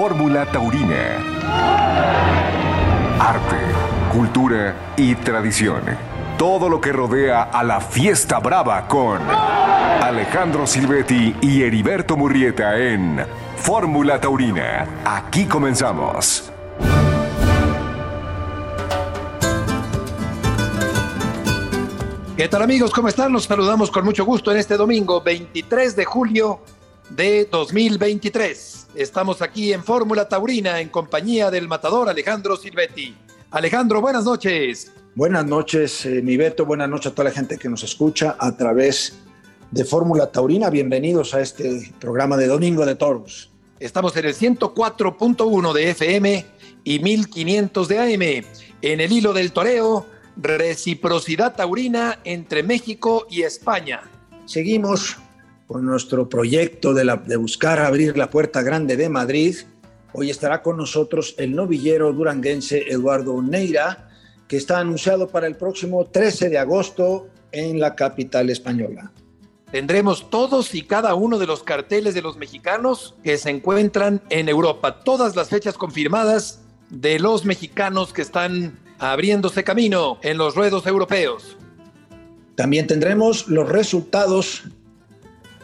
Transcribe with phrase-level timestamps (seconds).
[0.00, 1.18] Fórmula Taurina.
[3.20, 3.58] Arte,
[4.10, 5.82] cultura y tradición.
[6.38, 13.26] Todo lo que rodea a la fiesta brava con Alejandro Silvetti y Heriberto Murrieta en
[13.58, 14.88] Fórmula Taurina.
[15.04, 16.50] Aquí comenzamos.
[22.38, 22.90] ¿Qué tal amigos?
[22.90, 23.34] ¿Cómo están?
[23.34, 26.60] Los saludamos con mucho gusto en este domingo 23 de julio
[27.10, 28.79] de 2023.
[28.94, 33.14] Estamos aquí en Fórmula Taurina en compañía del matador Alejandro Silvetti.
[33.52, 34.92] Alejandro, buenas noches.
[35.14, 36.66] Buenas noches, eh, mi Beto.
[36.66, 39.16] Buenas noches a toda la gente que nos escucha a través
[39.70, 40.70] de Fórmula Taurina.
[40.70, 43.50] Bienvenidos a este programa de Domingo de Toros.
[43.78, 46.46] Estamos en el 104.1 de FM
[46.82, 48.44] y 1500 de AM.
[48.82, 54.02] En el hilo del toreo, reciprocidad taurina entre México y España.
[54.46, 55.16] Seguimos
[55.70, 59.54] con nuestro proyecto de, la, de buscar abrir la puerta grande de Madrid.
[60.12, 64.08] Hoy estará con nosotros el novillero duranguense Eduardo Neira,
[64.48, 69.12] que está anunciado para el próximo 13 de agosto en la capital española.
[69.70, 74.48] Tendremos todos y cada uno de los carteles de los mexicanos que se encuentran en
[74.48, 75.04] Europa.
[75.04, 81.56] Todas las fechas confirmadas de los mexicanos que están abriéndose camino en los ruedos europeos.
[82.56, 84.64] También tendremos los resultados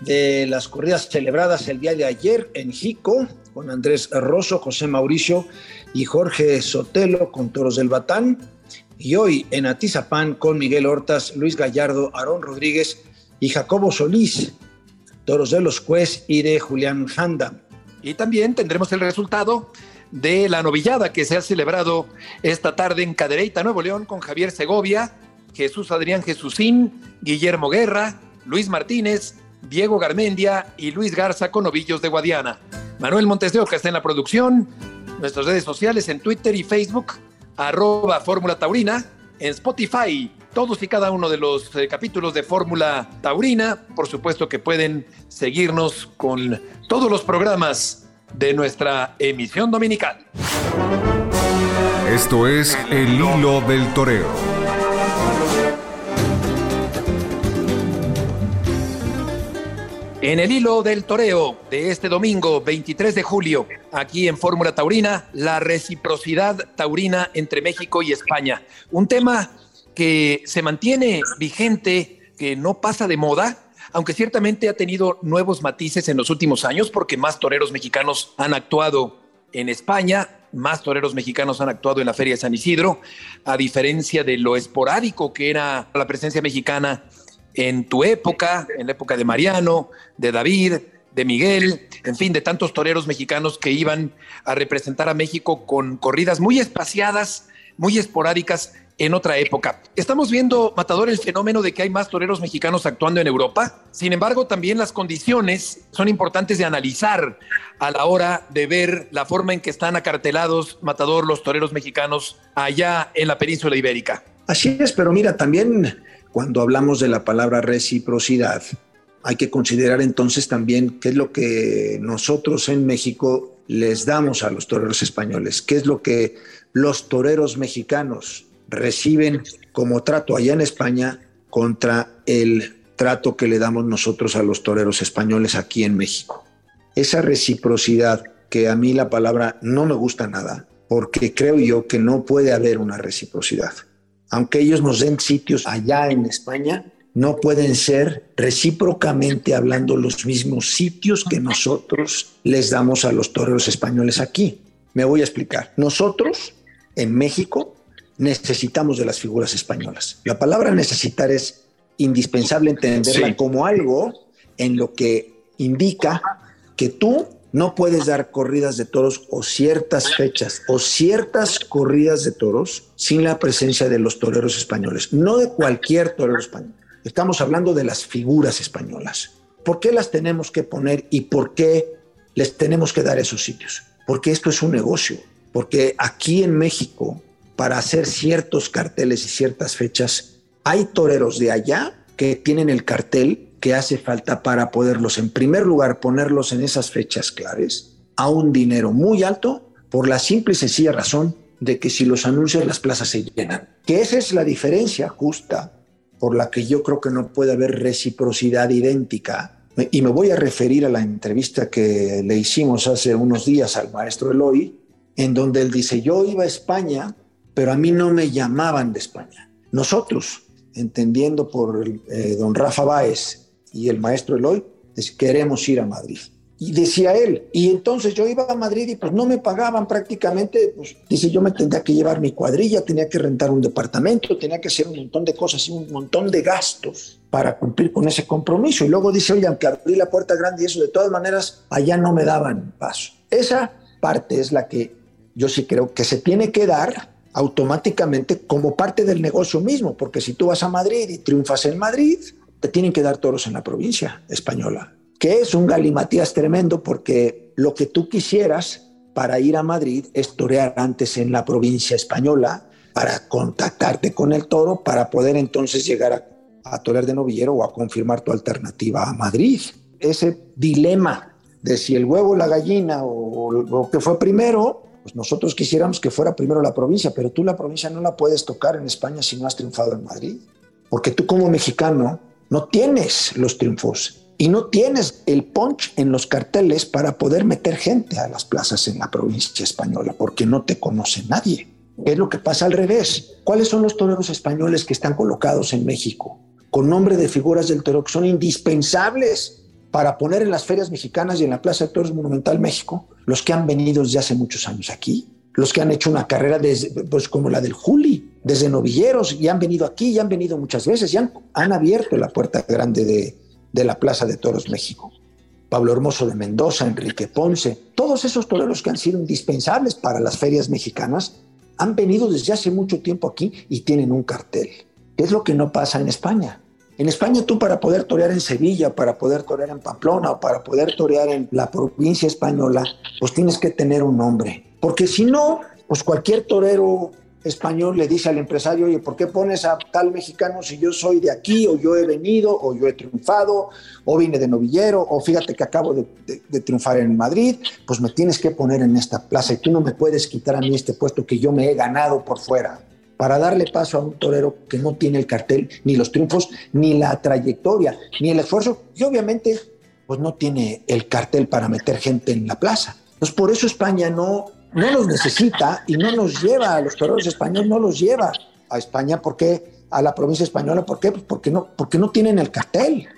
[0.00, 5.46] de las corridas celebradas el día de ayer en Jico, con Andrés Rosso, José Mauricio
[5.94, 8.38] y Jorge Sotelo con Toros del Batán.
[8.98, 13.02] Y hoy en Atizapán con Miguel Hortas, Luis Gallardo, Aarón Rodríguez
[13.40, 14.52] y Jacobo Solís,
[15.24, 17.54] Toros de los Cues y de Julián Janda.
[18.02, 19.72] Y también tendremos el resultado
[20.10, 22.06] de la novillada que se ha celebrado
[22.42, 25.16] esta tarde en Cadereyta, Nuevo León, con Javier Segovia,
[25.54, 32.08] Jesús Adrián Jesusín, Guillermo Guerra, Luis Martínez, Diego Garmendia y Luis Garza con novillos de
[32.08, 32.58] Guadiana.
[32.98, 34.68] Manuel Montes de Oca está en la producción.
[35.20, 37.14] Nuestras redes sociales en Twitter y Facebook,
[37.56, 39.04] arroba Fórmula Taurina,
[39.38, 43.86] en Spotify, todos y cada uno de los eh, capítulos de Fórmula Taurina.
[43.94, 50.26] Por supuesto que pueden seguirnos con todos los programas de nuestra emisión dominical.
[52.10, 54.65] Esto es El Hilo del Toreo.
[60.26, 65.28] En el hilo del toreo de este domingo 23 de julio, aquí en Fórmula Taurina,
[65.32, 68.60] la reciprocidad taurina entre México y España.
[68.90, 69.52] Un tema
[69.94, 76.08] que se mantiene vigente, que no pasa de moda, aunque ciertamente ha tenido nuevos matices
[76.08, 79.20] en los últimos años porque más toreros mexicanos han actuado
[79.52, 83.00] en España, más toreros mexicanos han actuado en la Feria de San Isidro,
[83.44, 87.04] a diferencia de lo esporádico que era la presencia mexicana
[87.56, 90.74] en tu época, en la época de Mariano, de David,
[91.14, 94.12] de Miguel, en fin, de tantos toreros mexicanos que iban
[94.44, 99.82] a representar a México con corridas muy espaciadas, muy esporádicas en otra época.
[99.94, 103.82] Estamos viendo, Matador, el fenómeno de que hay más toreros mexicanos actuando en Europa.
[103.90, 107.38] Sin embargo, también las condiciones son importantes de analizar
[107.78, 112.38] a la hora de ver la forma en que están acartelados, Matador, los toreros mexicanos
[112.54, 114.22] allá en la península ibérica.
[114.46, 116.02] Así es, pero mira, también
[116.36, 118.62] cuando hablamos de la palabra reciprocidad,
[119.22, 124.50] hay que considerar entonces también qué es lo que nosotros en México les damos a
[124.50, 126.34] los toreros españoles, qué es lo que
[126.74, 133.86] los toreros mexicanos reciben como trato allá en España contra el trato que le damos
[133.86, 136.44] nosotros a los toreros españoles aquí en México.
[136.94, 141.98] Esa reciprocidad que a mí la palabra no me gusta nada, porque creo yo que
[141.98, 143.72] no puede haber una reciprocidad
[144.30, 150.74] aunque ellos nos den sitios allá en España, no pueden ser recíprocamente hablando los mismos
[150.74, 154.60] sitios que nosotros les damos a los toreros españoles aquí.
[154.92, 155.72] Me voy a explicar.
[155.76, 156.52] Nosotros,
[156.94, 157.74] en México,
[158.18, 160.20] necesitamos de las figuras españolas.
[160.24, 161.62] La palabra necesitar es
[161.96, 164.12] indispensable entenderla como algo
[164.58, 166.20] en lo que indica
[166.76, 167.26] que tú
[167.56, 173.24] no puedes dar corridas de toros o ciertas fechas o ciertas corridas de toros sin
[173.24, 176.74] la presencia de los toreros españoles, no de cualquier torero español.
[177.02, 179.30] Estamos hablando de las figuras españolas.
[179.64, 181.94] ¿Por qué las tenemos que poner y por qué
[182.34, 183.84] les tenemos que dar esos sitios?
[184.06, 185.16] Porque esto es un negocio,
[185.54, 187.22] porque aquí en México,
[187.56, 193.45] para hacer ciertos carteles y ciertas fechas, hay toreros de allá que tienen el cartel
[193.60, 198.52] que hace falta para poderlos, en primer lugar, ponerlos en esas fechas claves a un
[198.52, 202.80] dinero muy alto por la simple y sencilla razón de que si los anuncias las
[202.80, 203.68] plazas se llenan.
[203.84, 205.72] Que esa es la diferencia justa
[206.18, 209.56] por la que yo creo que no puede haber reciprocidad idéntica
[209.90, 213.92] y me voy a referir a la entrevista que le hicimos hace unos días al
[213.92, 214.74] maestro Eloy,
[215.16, 217.14] en donde él dice, yo iba a España,
[217.52, 219.50] pero a mí no me llamaban de España.
[219.72, 220.44] Nosotros,
[220.74, 223.45] entendiendo por eh, don Rafa Báez
[223.76, 224.64] y el maestro Eloy,
[225.18, 226.18] queremos ir a Madrid.
[226.58, 230.72] Y decía él, y entonces yo iba a Madrid y pues no me pagaban prácticamente,
[230.74, 234.58] pues dice yo me tendría que llevar mi cuadrilla, tenía que rentar un departamento, tenía
[234.58, 238.26] que hacer un montón de cosas y un montón de gastos para cumplir con ese
[238.26, 238.86] compromiso.
[238.86, 241.98] Y luego dice, oye, aunque abrí la puerta grande y eso, de todas maneras, allá
[241.98, 243.12] no me daban paso.
[243.28, 244.96] Esa parte es la que
[245.34, 250.22] yo sí creo que se tiene que dar automáticamente como parte del negocio mismo, porque
[250.22, 252.18] si tú vas a Madrid y triunfas en Madrid,
[252.68, 257.74] tienen que dar toros en la provincia española que es un galimatías tremendo porque lo
[257.74, 263.28] que tú quisieras para ir a Madrid es torear antes en la provincia española para
[263.28, 266.28] contactarte con el toro para poder entonces llegar a,
[266.64, 269.60] a torear de novillero o a confirmar tu alternativa a Madrid.
[269.98, 275.54] Ese dilema de si el huevo la gallina o lo que fue primero, pues nosotros
[275.54, 278.84] quisiéramos que fuera primero la provincia, pero tú la provincia no la puedes tocar en
[278.84, 280.40] España si no has triunfado en Madrid,
[280.90, 286.26] porque tú como mexicano no tienes los triunfos y no tienes el punch en los
[286.26, 290.78] carteles para poder meter gente a las plazas en la provincia española, porque no te
[290.78, 291.68] conoce nadie.
[292.04, 293.32] Es lo que pasa al revés.
[293.44, 296.38] ¿Cuáles son los toreros españoles que están colocados en México?
[296.70, 301.40] Con nombre de figuras del toro que son indispensables para poner en las ferias mexicanas
[301.40, 304.68] y en la Plaza de Toros Monumental México, los que han venido desde hace muchos
[304.68, 308.68] años aquí, los que han hecho una carrera desde, pues como la del Juli, desde
[308.68, 311.32] novilleros, y han venido aquí, y han venido muchas veces, y han,
[311.72, 313.36] abierto la puerta grande de,
[313.72, 315.10] de la Plaza de Toros México.
[315.68, 320.38] Pablo Hermoso de Mendoza, Enrique Ponce, todos esos toreros que han sido indispensables para las
[320.38, 321.38] ferias mexicanas,
[321.76, 324.68] han venido desde hace mucho tiempo aquí y tienen un cartel.
[325.16, 326.60] ¿Qué es lo que no pasa en España?
[326.98, 330.62] En España tú para poder torear en Sevilla, para poder torear en Pamplona o para
[330.62, 332.84] poder torear en la provincia española,
[333.18, 334.64] pues tienes que tener un nombre.
[334.78, 337.10] Porque si no, pues cualquier torero
[337.46, 341.20] español le dice al empresario, oye, ¿por qué pones a tal mexicano si yo soy
[341.20, 343.70] de aquí, o yo he venido, o yo he triunfado,
[344.04, 347.56] o vine de novillero, o fíjate que acabo de, triunfar en Madrid,
[347.86, 350.60] pues me tienes que poner en esta plaza y tú no me puedes quitar a
[350.60, 352.80] mí este puesto que yo me he ganado por fuera
[353.16, 356.98] para darle paso a un torero que no tiene el cartel, ni los triunfos, ni
[356.98, 359.58] la trayectoria, ni el esfuerzo, y obviamente
[360.06, 362.96] pues no tiene el cartel para meter gente en la plaza.
[363.14, 367.26] Entonces por eso España no no los necesita y no nos lleva a los toreros
[367.26, 368.32] españoles, no los lleva
[368.68, 369.20] a España.
[369.20, 369.86] ¿Por qué?
[369.90, 370.84] A la provincia española.
[370.84, 371.12] ¿Por qué?
[371.12, 373.08] Porque no, porque no tienen el cartel.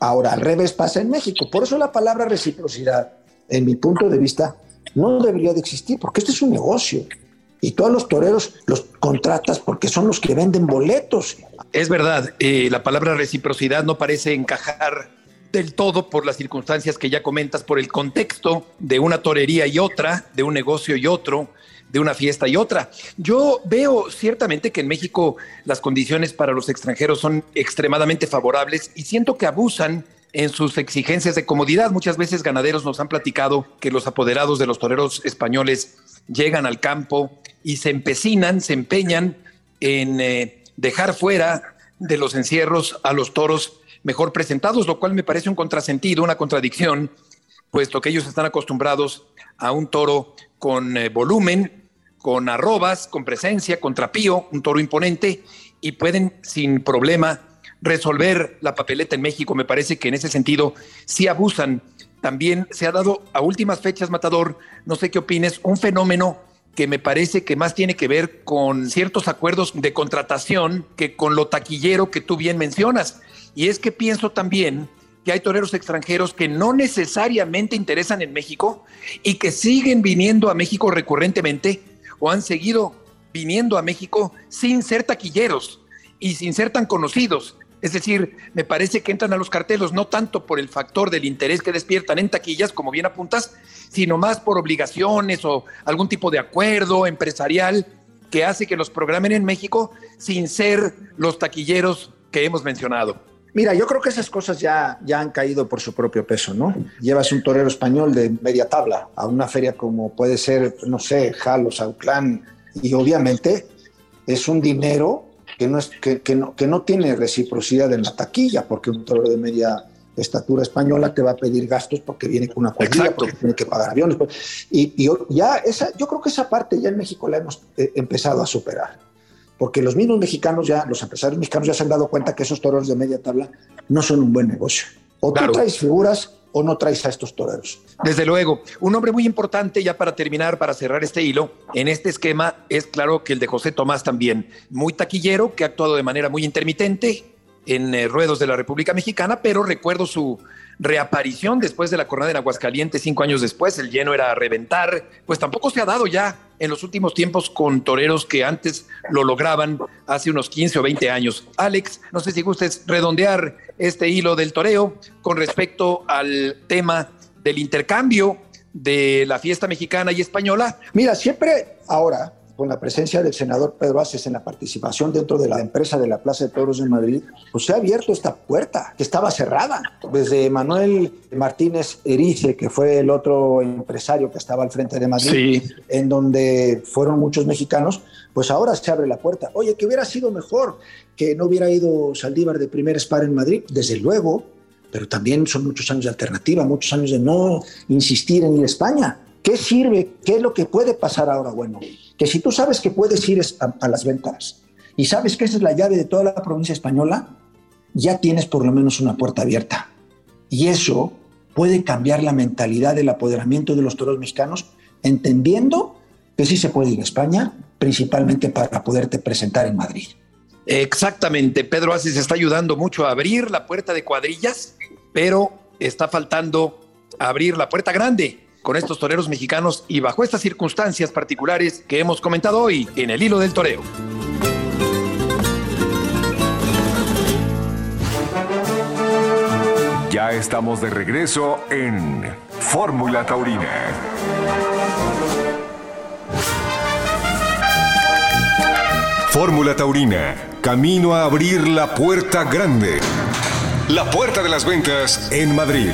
[0.00, 1.50] Ahora, al revés pasa en México.
[1.50, 3.12] Por eso la palabra reciprocidad,
[3.48, 4.56] en mi punto de vista,
[4.94, 7.04] no debería de existir, porque este es un negocio.
[7.60, 11.38] Y todos los toreros los contratas porque son los que venden boletos.
[11.72, 15.17] Es verdad, eh, la palabra reciprocidad no parece encajar
[15.52, 19.78] del todo por las circunstancias que ya comentas, por el contexto de una torería y
[19.78, 21.48] otra, de un negocio y otro,
[21.90, 22.90] de una fiesta y otra.
[23.16, 29.02] Yo veo ciertamente que en México las condiciones para los extranjeros son extremadamente favorables y
[29.02, 31.90] siento que abusan en sus exigencias de comodidad.
[31.90, 35.96] Muchas veces ganaderos nos han platicado que los apoderados de los toreros españoles
[36.26, 37.30] llegan al campo
[37.64, 39.36] y se empecinan, se empeñan
[39.80, 45.22] en eh, dejar fuera de los encierros a los toros mejor presentados, lo cual me
[45.22, 47.10] parece un contrasentido, una contradicción,
[47.70, 53.80] puesto que ellos están acostumbrados a un toro con eh, volumen, con arrobas, con presencia,
[53.80, 55.44] con trapío, un toro imponente,
[55.80, 57.40] y pueden sin problema
[57.80, 59.54] resolver la papeleta en México.
[59.54, 61.82] Me parece que en ese sentido sí abusan.
[62.20, 66.38] También se ha dado a últimas fechas, Matador, no sé qué opines, un fenómeno
[66.74, 71.34] que me parece que más tiene que ver con ciertos acuerdos de contratación que con
[71.34, 73.20] lo taquillero que tú bien mencionas.
[73.58, 74.88] Y es que pienso también
[75.24, 78.84] que hay toreros extranjeros que no necesariamente interesan en México
[79.24, 81.82] y que siguen viniendo a México recurrentemente
[82.20, 82.94] o han seguido
[83.32, 85.80] viniendo a México sin ser taquilleros
[86.20, 87.56] y sin ser tan conocidos.
[87.82, 91.24] Es decir, me parece que entran a los cartelos no tanto por el factor del
[91.24, 93.56] interés que despiertan en taquillas, como bien apuntas,
[93.90, 97.86] sino más por obligaciones o algún tipo de acuerdo empresarial
[98.30, 103.26] que hace que los programen en México sin ser los taquilleros que hemos mencionado.
[103.58, 106.72] Mira, yo creo que esas cosas ya, ya han caído por su propio peso, ¿no?
[107.00, 111.32] Llevas un torero español de media tabla a una feria como puede ser, no sé,
[111.32, 112.44] Jalos, Auclán,
[112.80, 113.66] y obviamente
[114.28, 115.24] es un dinero
[115.58, 119.04] que no, es, que, que, no, que no tiene reciprocidad en la taquilla, porque un
[119.04, 119.86] torero de media
[120.16, 123.66] estatura española te va a pedir gastos porque viene con una cuadrilla, porque tiene que
[123.66, 124.18] pagar aviones.
[124.18, 127.60] Pues, y, y, ya esa, yo creo que esa parte ya en México la hemos
[127.76, 129.08] eh, empezado a superar
[129.58, 132.60] porque los mismos mexicanos ya, los empresarios mexicanos ya se han dado cuenta que esos
[132.60, 133.50] toros de media tabla
[133.88, 134.86] no son un buen negocio.
[135.20, 137.80] O tú traes figuras o no traes a estos toreros.
[138.04, 142.08] Desde luego, un hombre muy importante ya para terminar, para cerrar este hilo, en este
[142.08, 146.02] esquema es claro que el de José Tomás también, muy taquillero, que ha actuado de
[146.02, 147.24] manera muy intermitente
[147.66, 150.38] en eh, ruedos de la República Mexicana, pero recuerdo su
[150.78, 155.04] reaparición después de la jornada en Aguascalientes, cinco años después, el lleno era a reventar,
[155.26, 159.24] pues tampoco se ha dado ya en los últimos tiempos con toreros que antes lo
[159.24, 161.46] lograban hace unos 15 o 20 años.
[161.56, 167.10] Alex, no sé si gustes redondear este hilo del toreo con respecto al tema
[167.42, 168.38] del intercambio
[168.72, 170.78] de la fiesta mexicana y española.
[170.92, 175.48] Mira, siempre ahora con la presencia del senador Pedro Aces en la participación dentro de
[175.48, 177.22] la empresa de la Plaza de Toros de Madrid,
[177.52, 179.80] pues se ha abierto esta puerta que estaba cerrada.
[180.12, 185.70] Desde Manuel Martínez Erice, que fue el otro empresario que estaba al frente de Madrid,
[185.88, 188.00] en donde fueron muchos mexicanos,
[188.34, 189.50] pues ahora se abre la puerta.
[189.54, 190.78] Oye, que hubiera sido mejor
[191.14, 194.42] que no hubiera ido Saldívar de primer spar en Madrid, desde luego,
[194.90, 198.66] pero también son muchos años de alternativa, muchos años de no insistir en ir a
[198.66, 199.20] España.
[199.48, 200.10] ¿Qué sirve?
[200.26, 201.48] ¿Qué es lo que puede pasar ahora?
[201.48, 201.80] Bueno,
[202.18, 204.60] que si tú sabes que puedes ir a, las ventas
[204.94, 207.30] y sabes que esa es la llave de toda la provincia española,
[207.94, 209.88] ya tienes por lo menos una puerta abierta.
[210.50, 211.14] Y eso
[211.54, 214.66] puede cambiar la mentalidad del apoderamiento de los toros mexicanos,
[215.02, 215.98] entendiendo
[216.36, 220.08] que sí se puede ir a España, principalmente para poderte presentar en Madrid.
[220.66, 224.74] Exactamente, Pedro Asis está ayudando mucho a abrir la puerta de cuadrillas,
[225.14, 226.80] pero está faltando
[227.18, 232.20] abrir la puerta grande con estos toreros mexicanos y bajo estas circunstancias particulares que hemos
[232.20, 233.82] comentado hoy en el hilo del toreo.
[240.10, 243.68] Ya estamos de regreso en Fórmula Taurina.
[249.30, 252.98] Fórmula Taurina, camino a abrir la puerta grande.
[253.88, 255.92] La puerta de las ventas en Madrid.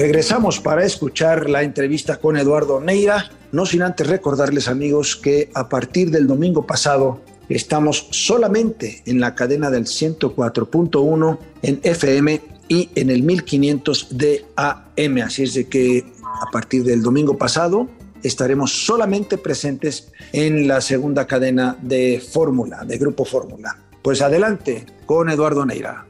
[0.00, 5.68] Regresamos para escuchar la entrevista con Eduardo Neira, no sin antes recordarles amigos que a
[5.68, 13.10] partir del domingo pasado estamos solamente en la cadena del 104.1 en FM y en
[13.10, 17.86] el 1500 de AM, así es de que a partir del domingo pasado
[18.22, 23.76] estaremos solamente presentes en la segunda cadena de Fórmula, de Grupo Fórmula.
[24.00, 26.06] Pues adelante con Eduardo Neira.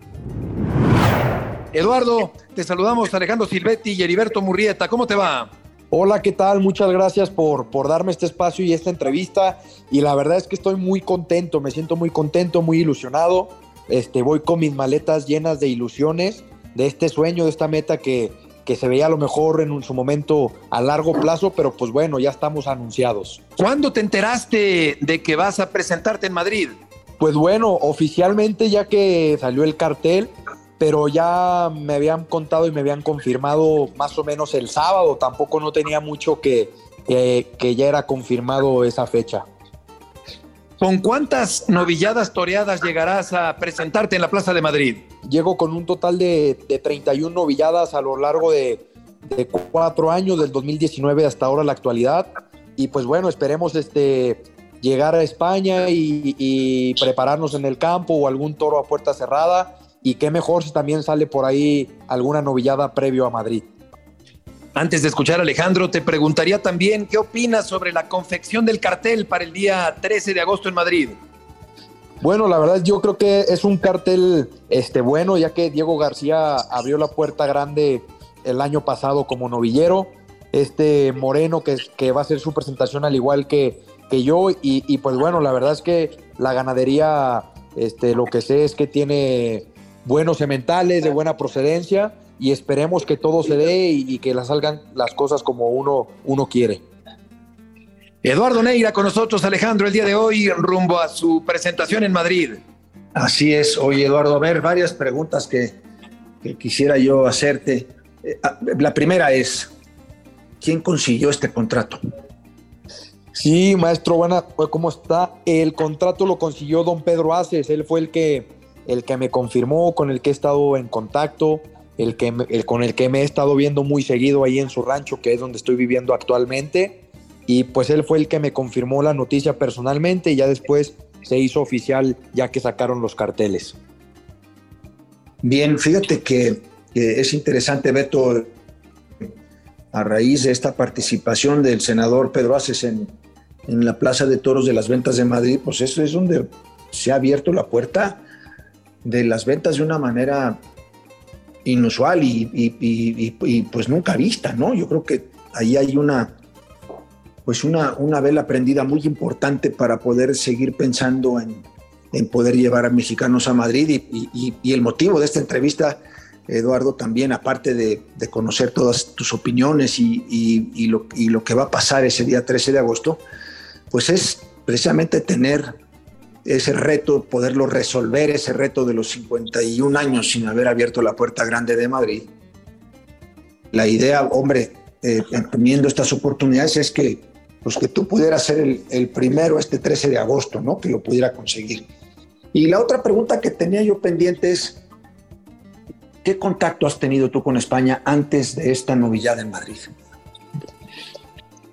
[1.73, 4.89] Eduardo, te saludamos Alejandro Silvetti y Heriberto Murrieta.
[4.89, 5.51] ¿Cómo te va?
[5.89, 6.59] Hola, ¿qué tal?
[6.59, 9.61] Muchas gracias por, por darme este espacio y esta entrevista.
[9.89, 13.49] Y la verdad es que estoy muy contento, me siento muy contento, muy ilusionado.
[13.89, 16.43] Este, voy con mis maletas llenas de ilusiones,
[16.75, 18.33] de este sueño, de esta meta que,
[18.65, 22.19] que se veía a lo mejor en su momento a largo plazo, pero pues bueno,
[22.19, 23.43] ya estamos anunciados.
[23.57, 26.69] ¿Cuándo te enteraste de que vas a presentarte en Madrid?
[27.21, 30.31] Pues bueno, oficialmente ya que salió el cartel,
[30.81, 35.61] pero ya me habían contado y me habían confirmado más o menos el sábado, tampoco
[35.61, 36.73] no tenía mucho que,
[37.07, 39.45] que, ya era confirmado esa fecha.
[40.79, 44.97] ¿Con cuántas novilladas toreadas llegarás a presentarte en la Plaza de Madrid?
[45.29, 48.91] Llego con un total de, de 31 novilladas a lo largo de,
[49.37, 52.29] de, cuatro años, del 2019 hasta ahora la actualidad.
[52.77, 54.43] Y pues bueno, esperemos este,
[54.81, 59.77] llegar a España y, y prepararnos en el campo o algún toro a puerta cerrada
[60.03, 63.63] y qué mejor si también sale por ahí alguna novillada previo a Madrid.
[64.73, 69.27] Antes de escuchar a Alejandro, te preguntaría también qué opinas sobre la confección del cartel
[69.27, 71.11] para el día 13 de agosto en Madrid.
[72.23, 76.57] Bueno, la verdad yo creo que es un cartel este, bueno, ya que Diego García
[76.57, 78.03] abrió la puerta grande
[78.45, 80.07] el año pasado como novillero.
[80.53, 84.51] Este Moreno, que, que va a ser su presentación al igual que, que yo.
[84.51, 87.45] Y, y, pues bueno, la verdad es que la ganadería,
[87.77, 89.65] este, lo que sé es que tiene
[90.05, 94.81] buenos sementales, de buena procedencia y esperemos que todo se dé y, que las salgan
[94.95, 96.81] las cosas como uno, uno quiere.
[98.23, 102.55] Eduardo Neira con nosotros, Alejandro, el día de hoy rumbo a su presentación en Madrid.
[103.13, 105.75] Así es, oye Eduardo, a ver, varias preguntas que,
[106.59, 107.87] quisiera yo hacerte.
[108.23, 109.71] Eh, ah, la primera es,
[110.61, 111.99] ¿quién consiguió este contrato?
[113.33, 115.33] Sí, maestro, buena, ¿cómo está?
[115.45, 119.95] El contrato lo consiguió don Pedro Aces, él fue el que el que me confirmó,
[119.95, 121.61] con el que he estado en contacto,
[121.99, 124.83] el, que, el con el que me he estado viendo muy seguido ahí en su
[124.83, 127.05] rancho, que es donde estoy viviendo actualmente.
[127.47, 131.39] Y pues él fue el que me confirmó la noticia personalmente y ya después se
[131.39, 133.75] hizo oficial ya que sacaron los carteles.
[135.43, 136.63] Bien, fíjate que,
[136.95, 138.45] es interesante, Beto,
[139.93, 143.09] a raíz de esta participación del senador Pedro Aces en
[143.67, 146.47] la Plaza de Toros de las Ventas de Madrid, pues eso es donde
[146.91, 148.23] se ha abierto la puerta
[149.05, 150.59] de las ventas de una manera
[151.65, 154.75] inusual y, pues nunca vista, ¿no?
[154.75, 156.37] Yo creo que ahí hay una,
[157.45, 161.63] pues una, una vela prendida muy importante para poder seguir pensando en,
[162.13, 165.99] en poder llevar a mexicanos a Madrid y, el motivo de esta entrevista,
[166.49, 171.71] Eduardo, también aparte de, conocer todas tus opiniones y, lo, y lo que va a
[171.71, 173.19] pasar ese día 13 de agosto,
[173.91, 175.75] pues es precisamente tener
[176.45, 181.45] ese reto, poderlo resolver, ese reto de los 51 años sin haber abierto la puerta
[181.45, 182.23] grande de Madrid.
[183.73, 187.21] La idea, hombre, eh, teniendo estas oportunidades es que,
[187.63, 190.79] pues que tú pudieras ser el, primero este 13 de agosto, ¿no?
[190.79, 191.87] Que lo pudiera conseguir.
[192.53, 194.83] Y la otra pregunta que tenía yo pendiente es,
[196.25, 199.77] ¿qué contacto has tenido tú con España antes de esta novillada en Madrid?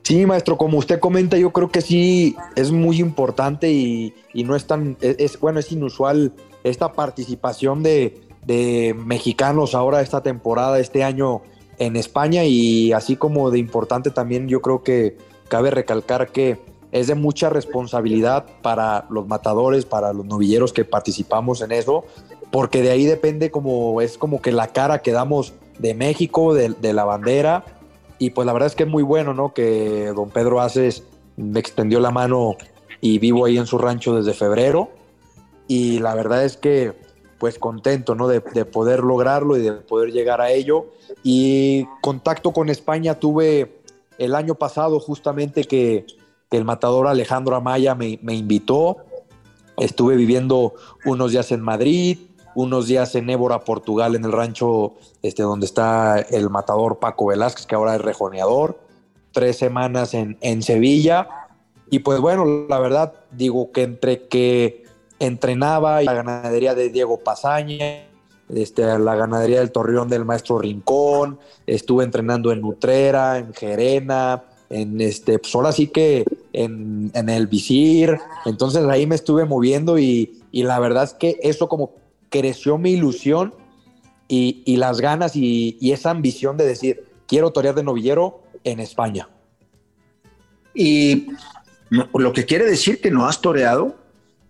[0.07, 4.65] Sí, maestro, como usted comenta, yo creo que sí es muy importante y, no es
[4.65, 6.31] tan, es, bueno, es inusual
[6.63, 8.17] esta participación de,
[9.05, 11.41] mexicanos ahora esta temporada, este año
[11.77, 15.17] en España y así como de importante también yo creo que
[15.49, 16.57] cabe recalcar que
[16.93, 22.05] es de mucha responsabilidad para los matadores, para los novilleros que participamos en eso,
[22.49, 26.69] porque de ahí depende como es como que la cara que damos de México, de,
[26.69, 27.65] de la bandera
[28.19, 29.53] y pues la verdad es que es muy bueno, ¿no?
[29.53, 31.03] Que don Pedro Aces
[31.35, 32.55] me extendió la mano
[33.01, 34.89] y vivo ahí en su rancho desde febrero.
[35.67, 36.95] Y la verdad es que
[37.37, 38.27] pues contento, ¿no?
[38.27, 40.87] De, poder lograrlo y de poder llegar a ello.
[41.23, 43.81] Y contacto con España tuve
[44.17, 46.05] el año pasado justamente que,
[46.49, 48.97] el matador Alejandro Amaya me, me invitó.
[49.75, 52.19] Estuve viviendo unos días en Madrid,
[52.57, 57.67] unos días en Évora, Portugal, en el rancho este, donde está el matador Paco Velázquez,
[57.67, 58.79] que ahora es rejoneador,
[59.31, 61.27] tres semanas en, Sevilla.
[61.91, 64.85] Y pues bueno, la verdad, digo que entre que
[65.19, 68.07] entrenaba la ganadería de Diego Pasaña,
[68.49, 71.37] este, la ganadería del Torreón del maestro Rincón,
[71.67, 78.17] estuve entrenando en Nutrera, en Gerena, en este, pues ahora sí que en, el Visir,
[78.47, 82.91] entonces ahí me estuve moviendo y, y la verdad es que eso como creció mi
[82.91, 83.53] ilusión
[84.27, 89.29] y, las ganas y, esa ambición de decir, quiero torear de novillero en España.
[90.73, 91.27] Y
[91.89, 93.95] lo que quiere decir que no has toreado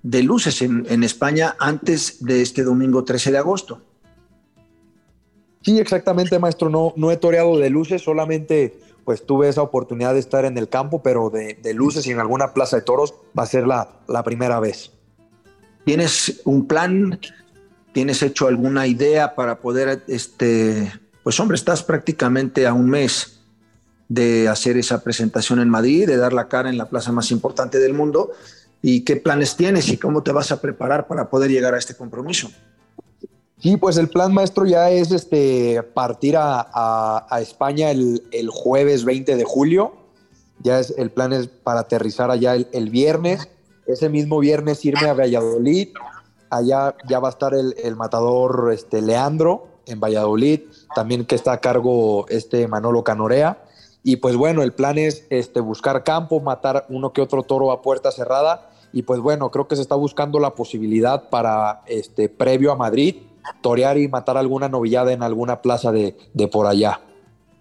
[0.04, 3.82] de luces en, España antes de este domingo 13 de agosto.
[5.62, 6.70] Sí, exactamente, maestro.
[6.70, 10.68] No, no he toreado de luces, solamente pues tuve esa oportunidad de estar en el
[10.68, 14.22] campo, pero de, luces y en alguna plaza de toros va a ser la, la
[14.24, 14.92] primera vez.
[15.86, 17.18] ¿Tienes un plan
[17.98, 23.40] ¿Tienes hecho alguna idea para poder, este, pues hombre, estás prácticamente a un mes
[24.08, 27.80] de hacer esa presentación en Madrid, de dar la cara en la plaza más importante
[27.80, 28.34] del mundo?
[28.84, 31.96] ¿Y qué planes tienes y cómo te vas a preparar para poder llegar a este
[31.96, 32.52] compromiso?
[33.58, 39.44] Sí, pues el plan maestro ya es este, partir a, España el, jueves 20 de
[39.44, 39.94] julio.
[40.60, 43.48] Ya es, el plan es para aterrizar allá el, el viernes.
[43.88, 45.88] Ese mismo viernes irme a Valladolid,
[46.50, 50.62] allá ya va a estar el, matador este, Leandro en Valladolid,
[50.96, 53.64] también que está a cargo este Manolo Canorea.
[54.04, 57.82] Y pues bueno, el plan es este, buscar campo, matar uno que otro toro a
[57.82, 58.70] puerta cerrada.
[58.94, 63.18] Y pues bueno, creo que se está buscando la posibilidad para, este, previo a Madrid,
[63.62, 66.16] torear y matar alguna novillada en alguna plaza de,
[66.52, 67.02] por allá.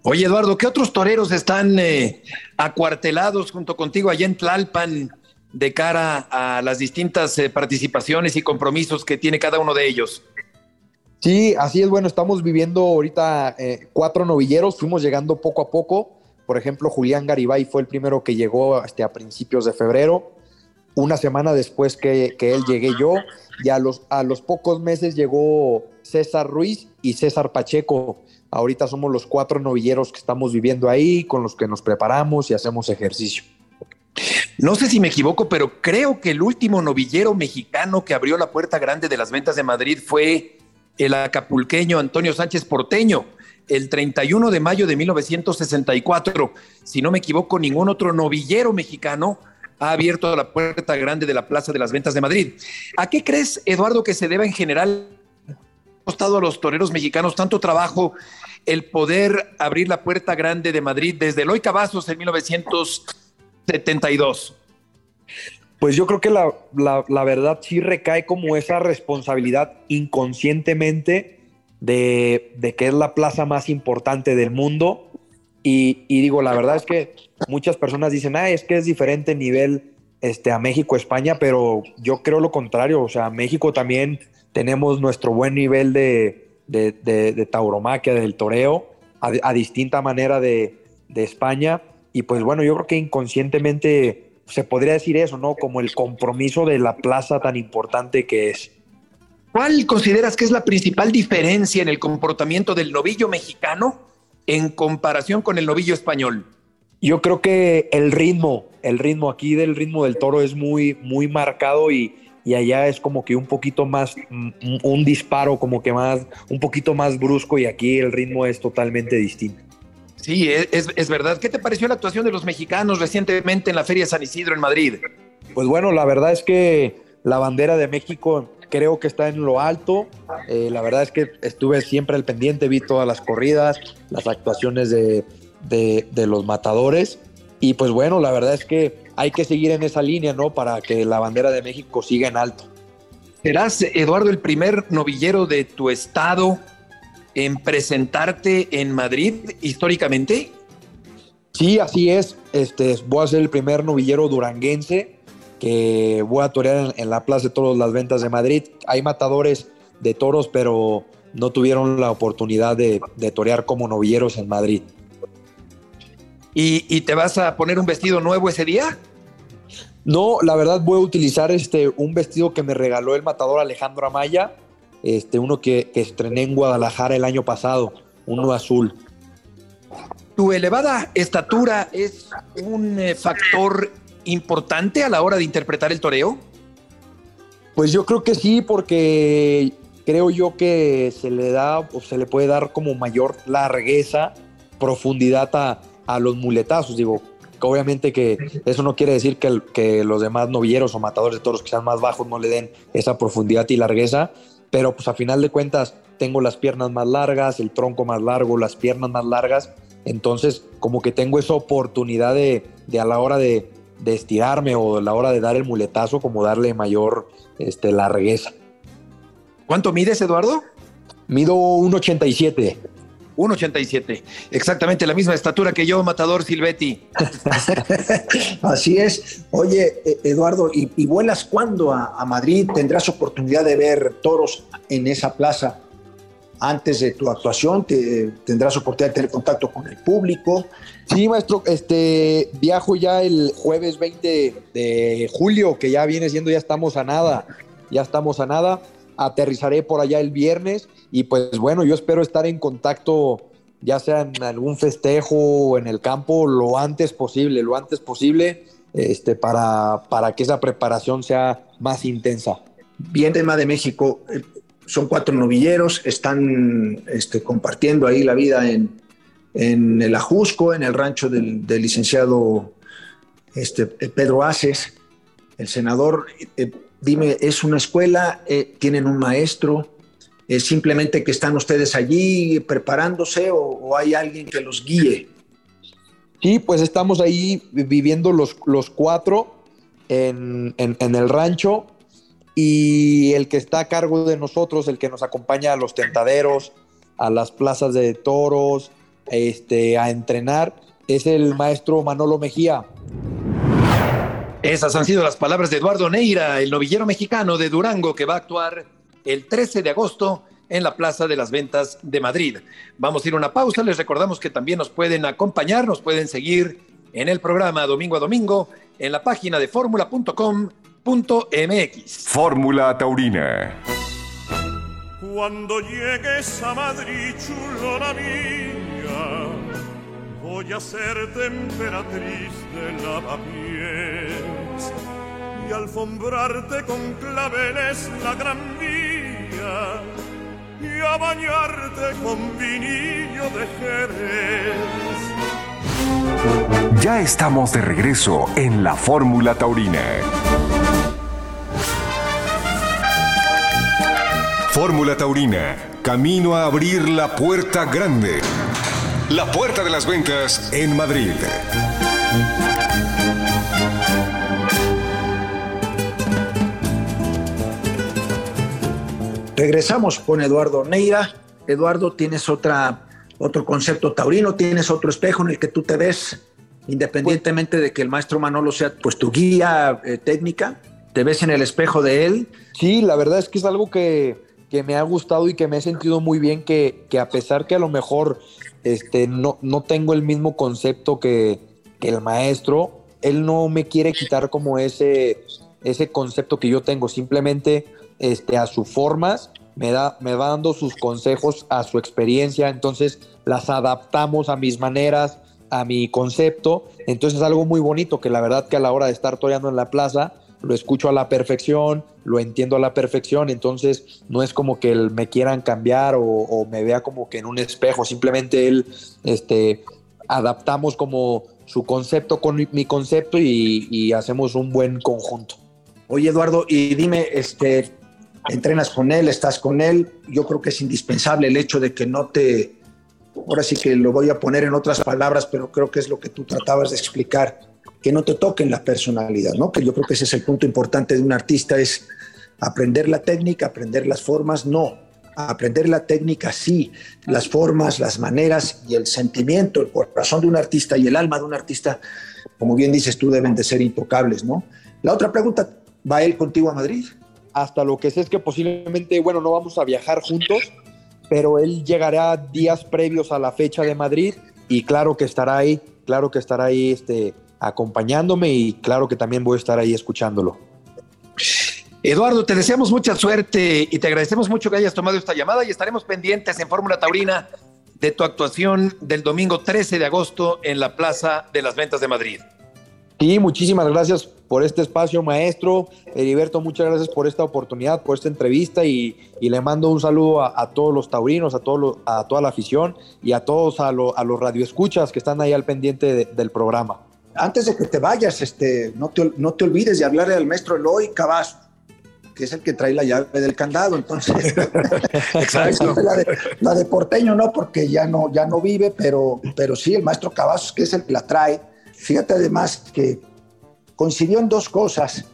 [0.03, 2.23] Oye, Eduardo, ¿qué otros toreros están eh,
[2.55, 5.11] acuartelados junto contigo allá en Tlalpan?
[5.53, 10.23] De cara a las distintas eh, participaciones y compromisos que tiene cada uno de ellos.
[11.19, 11.89] Sí, así es.
[11.89, 16.11] Bueno, estamos viviendo ahorita eh, cuatro novilleros, fuimos llegando poco a poco.
[16.45, 20.31] Por ejemplo, Julián Garibay fue el primero que llegó este, a principios de febrero.
[20.95, 23.15] Una semana después que, él llegué yo,
[23.63, 28.17] y a los, a los pocos meses llegó César Ruiz y César Pacheco.
[28.49, 32.53] Ahorita somos los cuatro novilleros que estamos viviendo ahí, con los que nos preparamos y
[32.53, 33.43] hacemos ejercicio.
[34.59, 38.51] No sé si me equivoco, pero creo que el último novillero mexicano que abrió la
[38.51, 40.57] puerta grande de las ventas de Madrid fue
[40.97, 43.25] el acapulqueño Antonio Sánchez Porteño,
[43.67, 46.53] el 31 de mayo de 1964.
[46.83, 49.37] Si no me equivoco, ningún otro novillero mexicano
[49.77, 52.53] ha abierto la puerta grande de la Plaza de las Ventas de Madrid.
[52.97, 55.07] ¿A qué crees, Eduardo, que se deba en general
[56.03, 58.13] costado a los toreros mexicanos tanto trabajo
[58.65, 63.05] el poder abrir la puerta grande de Madrid desde Eloy Cavazos en 1900
[63.67, 64.55] 72.
[65.79, 71.39] Pues yo creo que la, verdad sí recae como esa responsabilidad inconscientemente
[71.79, 75.11] de, que es la plaza más importante del mundo
[75.61, 77.13] Y, digo, la verdad es que
[77.47, 82.39] muchas personas dicen, ah, es que es diferente nivel este, a México-España, pero yo creo
[82.39, 83.03] lo contrario.
[83.03, 84.19] O sea, México también
[84.53, 88.87] tenemos nuestro buen nivel de, de, tauromaquia, del toreo,
[89.19, 90.77] a, distinta manera de,
[91.09, 91.81] de España.
[92.17, 95.53] Y pues bueno, yo creo que inconscientemente se podría decir eso, ¿no?
[95.53, 98.71] Como el compromiso de la plaza tan importante que es.
[99.51, 103.99] ¿Cuál consideras que es la principal diferencia en el comportamiento del novillo mexicano
[104.47, 106.47] en comparación con el novillo español?
[107.03, 111.27] Yo creo que el ritmo, el ritmo aquí del ritmo del toro es muy, muy
[111.27, 114.15] marcado y, y allá es como que un poquito más,
[114.81, 119.17] un disparo como que más, un poquito más brusco y aquí el ritmo es totalmente
[119.17, 119.66] distinto.
[120.17, 121.37] Sí, es, es, verdad.
[121.37, 124.59] ¿Qué te pareció la actuación de los mexicanos recientemente en la Feria San Isidro en
[124.59, 124.95] Madrid?
[125.53, 129.59] Pues bueno, la verdad es que la bandera de México creo que está en lo
[129.59, 130.07] alto.
[130.47, 134.89] Eh, la verdad es que estuve siempre al pendiente, vi todas las corridas, las actuaciones
[134.89, 135.23] de,
[135.61, 137.19] de, los matadores.
[137.59, 140.53] Y pues bueno, la verdad es que hay que seguir en esa línea, ¿no?
[140.53, 142.65] Para que la bandera de México siga en alto.
[143.43, 146.59] ¿Serás, Eduardo, el primer novillero de tu estado
[147.37, 150.51] en presentarte en Madrid históricamente?
[151.53, 152.35] Sí, así es.
[152.51, 155.17] Este, voy a ser el primer novillero duranguense
[155.59, 158.63] que voy a torear en, la Plaza de Toros Las Ventas de Madrid.
[158.87, 159.69] Hay matadores
[159.99, 162.99] de toros, pero no tuvieron la oportunidad de,
[163.33, 164.81] torear como novilleros en Madrid.
[166.55, 168.97] ¿Y, ¿Y, te vas a poner un vestido nuevo ese día?
[170.05, 174.07] No, la verdad voy a utilizar este, un vestido que me regaló el matador Alejandro
[174.07, 174.55] Amaya
[175.03, 177.93] este, uno que, estrené en Guadalajara el año pasado,
[178.25, 178.93] uno azul.
[180.35, 182.29] ¿Tu elevada estatura es
[182.63, 183.91] un eh, factor
[184.25, 186.37] importante a la hora de interpretar el toreo?
[187.75, 189.73] Pues yo creo que sí, porque
[190.05, 194.33] creo yo que se le da o se le puede dar como mayor largueza,
[194.79, 195.49] profundidad
[196.07, 196.97] a, los muletazos.
[196.97, 197.21] Digo,
[197.59, 201.61] obviamente que eso no quiere decir que, que, los demás novilleros o matadores de toros
[201.61, 204.31] que sean más bajos no le den esa profundidad y largueza,
[204.71, 208.57] pero pues a final de cuentas tengo las piernas más largas, el tronco más largo,
[208.57, 209.71] las piernas más largas,
[210.05, 212.63] entonces como que tengo esa oportunidad de,
[212.99, 213.71] a la hora de,
[214.05, 218.51] estirarme o a la hora de dar el muletazo, como darle mayor este, largueza.
[219.65, 220.63] ¿Cuánto mides, Eduardo?
[221.27, 222.77] Mido 1,87.
[223.37, 224.23] 1,87.
[224.51, 227.07] Exactamente la misma estatura que yo, Matador Silvetti.
[228.63, 229.45] Así es.
[229.51, 232.69] Oye, e, Eduardo, ¿y, vuelas cuándo a, Madrid?
[232.73, 235.79] ¿Tendrás oportunidad de ver toros en esa plaza
[236.59, 237.85] antes de tu actuación?
[238.43, 240.65] ¿Tendrás oportunidad de tener contacto con el público?
[241.05, 246.57] Sí, maestro, este viajo ya el jueves 20 de julio, que ya viene siendo, ya
[246.57, 247.45] estamos a nada,
[247.91, 248.81] ya estamos a nada.
[249.15, 253.41] Aterrizaré por allá el viernes y pues bueno, yo espero estar en contacto,
[253.81, 258.65] ya sea en algún festejo o en el campo, lo antes posible, lo antes posible,
[258.93, 262.59] este, para, para que esa preparación sea más intensa.
[262.97, 264.41] Bien, tema de México, eh,
[264.85, 268.89] son cuatro novilleros, están este, compartiendo ahí la vida en,
[269.53, 272.73] en el Ajusco, en el rancho del, licenciado
[273.55, 274.93] este, Pedro Aces.
[275.57, 278.41] El senador, eh, dime, ¿es una escuela?
[278.47, 279.89] Eh, ¿Tienen un maestro?
[280.47, 285.27] ¿Es simplemente que están ustedes allí preparándose o, hay alguien que los guíe?
[286.41, 289.55] Sí, pues estamos ahí viviendo los, los cuatro
[290.07, 291.87] en, el rancho
[292.55, 296.71] y el que está a cargo de nosotros, el que nos acompaña a los tentaderos,
[297.17, 298.91] a las plazas de toros,
[299.27, 300.75] este, a entrenar,
[301.09, 302.85] es el maestro Manolo Mejía.
[304.61, 308.35] Esas han sido las palabras de Eduardo Neira, el novillero mexicano de Durango que va
[308.35, 308.96] a actuar
[309.27, 312.57] el 13 de agosto en la Plaza de las Ventas de Madrid.
[312.97, 313.83] Vamos a ir a una pausa.
[313.83, 316.79] Les recordamos que también nos pueden acompañar, nos pueden seguir
[317.13, 322.27] en el programa domingo a domingo en la página de fórmula.com.mx.
[322.27, 323.75] Fórmula Taurina.
[325.33, 329.47] Cuando llegues a Madrid, chulona mía,
[330.41, 334.31] voy a ser temperatriz de lavapiés
[335.67, 338.77] y alfombrarte con claveles la gran
[340.81, 344.75] y a bañarte con vinillo de Jerez.
[347.01, 350.01] Ya estamos de regreso en la Fórmula Taurina.
[354.71, 358.39] Fórmula Taurina, camino a abrir la puerta grande.
[359.29, 361.33] La puerta de las ventas en Madrid.
[369.57, 371.33] Regresamos con Eduardo Neira.
[371.65, 373.07] Eduardo, tienes otra
[373.39, 376.39] otro concepto taurino, tienes otro espejo en el que tú te ves,
[376.87, 380.79] independientemente de que el maestro Manolo sea pues tu guía eh, técnica,
[381.11, 382.47] te ves en el espejo de él.
[382.73, 385.77] Sí, la verdad es que es algo que, que me ha gustado y que me
[385.77, 388.39] he sentido muy bien, que, que a pesar que a lo mejor
[388.83, 391.59] este, no, no tengo el mismo concepto que,
[391.99, 395.43] que el maestro, él no me quiere quitar como ese,
[395.83, 400.73] ese concepto que yo tengo, simplemente este, a sus formas, me, da, me va dando
[400.73, 407.39] sus consejos a su experiencia, entonces las adaptamos a mis maneras, a mi concepto, entonces
[407.39, 409.75] es algo muy bonito que la verdad que a la hora de estar toreando en
[409.75, 414.53] la plaza, lo escucho a la perfección, lo entiendo a la perfección, entonces no es
[414.53, 418.67] como que él me quieran cambiar o, me vea como que en un espejo, simplemente
[418.67, 418.85] él,
[419.23, 419.83] este,
[420.27, 425.55] adaptamos como su concepto con mi, mi concepto y, y, hacemos un buen conjunto.
[426.07, 427.91] Oye Eduardo, y dime, este,
[428.49, 432.05] entrenas con él, estás con él, yo creo que es indispensable el hecho de que
[432.05, 432.75] no te,
[433.35, 436.19] ahora sí que lo voy a poner en otras palabras, pero creo que es lo
[436.19, 437.59] que tú tratabas de explicar,
[438.01, 439.71] que no te toquen la personalidad, ¿no?
[439.71, 442.07] Que yo creo que ese es el punto importante de un artista, es
[442.59, 445.05] aprender la técnica, aprender las formas, no.
[445.35, 446.91] Aprender la técnica, sí,
[447.25, 451.37] las formas, las maneras y el sentimiento, el corazón de un artista y el alma
[451.37, 451.99] de un artista,
[452.57, 454.63] como bien dices tú, deben de ser intocables, ¿no?
[455.03, 455.69] La otra pregunta,
[456.09, 457.05] ¿va él contigo a Madrid?
[457.57, 460.71] Hasta lo que sé es que posiblemente, bueno, no vamos a viajar juntos,
[461.27, 464.35] pero él llegará días previos a la fecha de Madrid
[464.67, 469.43] y claro que estará ahí, claro que estará ahí este, acompañándome y claro que también
[469.43, 470.59] voy a estar ahí escuchándolo.
[472.03, 475.71] Eduardo, te deseamos mucha suerte y te agradecemos mucho que hayas tomado esta llamada y
[475.71, 477.49] estaremos pendientes en Fórmula Taurina
[477.95, 482.07] de tu actuación del domingo 13 de agosto en la Plaza de las Ventas de
[482.07, 482.39] Madrid.
[483.19, 485.89] Sí, muchísimas gracias por este espacio, maestro.
[486.13, 490.41] Heriberto, muchas gracias por esta oportunidad, por esta entrevista y, y le mando un saludo
[490.41, 493.79] a, a, todos los taurinos, a, todos los, a toda la afición y a todos
[493.79, 497.01] a, lo, a los radioescuchas que están ahí al pendiente de, del programa.
[497.33, 500.75] Antes de que te vayas, este, no, te, no te olvides de hablarle al maestro
[500.75, 501.57] Eloy Cavazo
[502.37, 504.35] que es el que trae la llave del candado, entonces.
[505.33, 505.95] Exacto.
[506.03, 509.95] la, de, la, de, porteño no, porque ya no, ya no vive, pero, pero sí,
[509.95, 511.59] el maestro Cavazos, que es el que la trae.
[511.97, 513.19] Fíjate además que
[513.95, 515.25] coincidió en dos cosas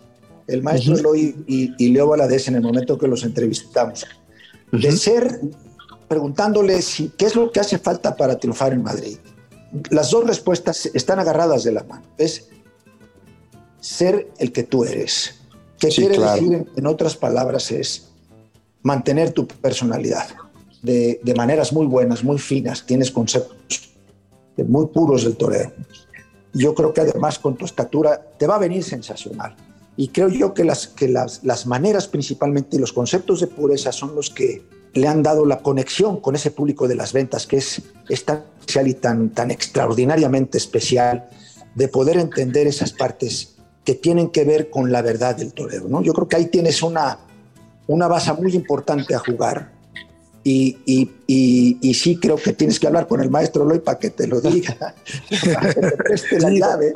[0.48, 1.00] el maestro uh -huh.
[1.00, 4.04] Eloy y, y, Leo Valadez en el momento que los entrevistamos.
[4.72, 4.82] Uh -huh.
[4.82, 5.42] De ser,
[6.08, 9.18] preguntándole si, qué es lo que hace falta para triunfar en Madrid.
[9.90, 12.06] Las dos respuestas están agarradas de la mano.
[12.18, 12.50] Es
[13.80, 15.36] ser el que tú eres
[15.80, 16.42] ¿Qué sí, quiere claro.
[16.42, 18.08] decir, en otras palabras, es
[18.84, 20.28] mantener tu personalidad
[20.82, 23.94] de, de, maneras muy buenas, muy finas, tienes conceptos
[24.58, 25.74] muy puros del torero.
[26.54, 29.56] Yo creo que además con tu estatura te va a venir sensacional.
[29.96, 33.92] Y creo yo que las, que las, las maneras principalmente y los conceptos de pureza
[33.92, 37.58] son los que le han dado la conexión con ese público de las ventas, que
[37.58, 41.30] es, es tan especial y tan, tan extraordinariamente especial
[41.76, 45.88] de poder entender esas partes que tienen que ver con la verdad del torero.
[45.88, 46.02] ¿no?
[46.02, 47.20] Yo creo que ahí tienes una,
[47.88, 49.72] una base muy importante a jugar
[50.44, 53.98] y, y, y, y, sí creo que tienes que hablar con el maestro Loy para
[53.98, 54.76] que te lo diga,
[55.54, 56.94] para que te preste la sí, llave.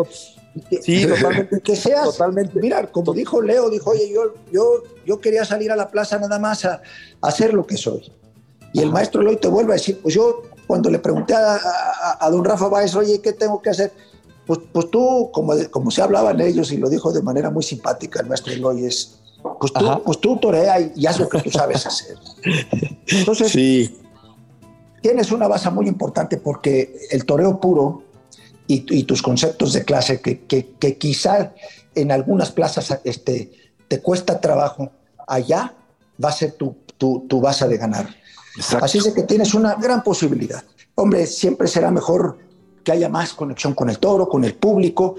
[0.82, 1.62] Sí, totalmente.
[1.62, 2.60] Que seas, totalmente.
[2.60, 6.40] Mira, como dijo Leo, dijo, oye, yo, yo, yo quería salir a la plaza nada
[6.40, 6.82] más a,
[7.22, 8.12] a hacer lo que soy.
[8.74, 12.18] Y el maestro Loy te vuelve a decir, pues yo cuando le pregunté a, a,
[12.20, 13.94] a don Rafa Báez, oye, ¿qué tengo que hacer?
[14.46, 18.22] Pues, pues, tú, como, como se hablaban ellos y lo dijo de manera muy simpática
[18.22, 19.20] el maestro Eloy, es,
[19.60, 22.18] pues tú, pues tú torea y, y, haz lo que tú sabes hacer.
[23.08, 23.98] Entonces, sí.
[25.02, 28.04] tienes una base muy importante porque el toreo puro
[28.68, 31.54] y, y tus conceptos de clase, que, que, que quizá
[31.96, 33.52] en algunas plazas este,
[33.88, 34.92] te cuesta trabajo,
[35.28, 35.74] allá
[36.24, 38.08] va a ser tu, tu, tu base de ganar.
[38.56, 38.86] Exacto.
[38.86, 40.64] Así es que tienes una gran posibilidad.
[40.96, 42.40] Hombre, siempre será mejor
[42.84, 45.16] que haya más conexión con el toro, con el público,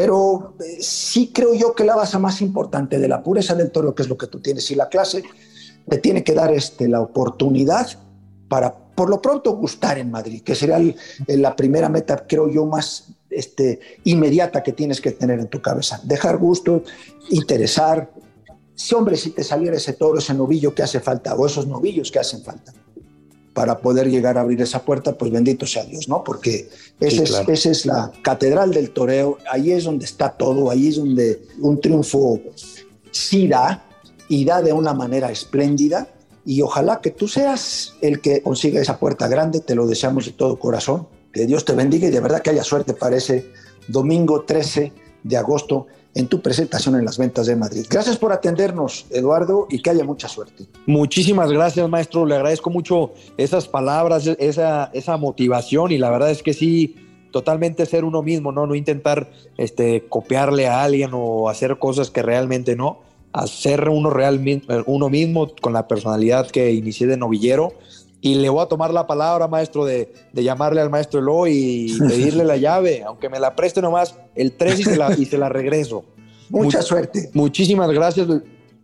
[0.00, 3.94] pero eh, sí creo yo que la base más importante de la pureza del toro,
[3.94, 5.22] que es lo que tú tienes, y la clase,
[5.86, 7.86] te tiene que dar este, la oportunidad
[8.48, 12.64] para, por lo pronto, gustar en Madrid, que sería el, la primera meta, creo yo,
[12.64, 16.00] más este, inmediata que tienes que tener en tu cabeza.
[16.02, 16.82] Dejar gusto,
[17.28, 18.10] interesar.
[18.74, 22.10] Si, hombre, si te saliera ese toro, ese novillo que hace falta, o esos novillos
[22.10, 22.72] que hacen falta
[23.52, 26.22] para poder llegar a abrir esa puerta, pues bendito sea Dios, ¿no?
[26.22, 26.68] Porque
[27.00, 27.52] esa, sí, claro.
[27.52, 31.42] es, esa es la catedral del toreo, ahí es donde está todo, ahí es donde
[31.60, 32.40] un triunfo
[33.10, 33.84] sí da
[34.28, 36.08] y da de una manera espléndida
[36.44, 40.32] y ojalá que tú seas el que consiga esa puerta grande, te lo deseamos de
[40.32, 43.46] todo corazón, que Dios te bendiga y de verdad que haya suerte para ese
[43.88, 47.86] domingo 13 de agosto en tu presentación en las ventas de Madrid.
[47.88, 50.66] Gracias por atendernos, Eduardo, y que haya mucha suerte.
[50.86, 52.26] Muchísimas gracias, maestro.
[52.26, 56.96] Le agradezco mucho esas palabras, esa, esa motivación y la verdad es que sí,
[57.30, 58.66] totalmente ser uno mismo, ¿no?
[58.66, 63.00] No intentar este, copiarle a alguien o hacer cosas que realmente no.
[63.32, 64.40] Hacer uno, real,
[64.86, 67.74] uno mismo con la personalidad que inicié de novillero
[68.20, 72.44] y le voy a tomar la palabra, maestro, de, llamarle al maestro Eloy y pedirle
[72.44, 75.48] la llave, aunque me la preste nomás el 3 y se la, y se la
[75.48, 76.04] regreso.
[76.48, 77.30] Mucha suerte.
[77.32, 78.26] Muchísimas gracias.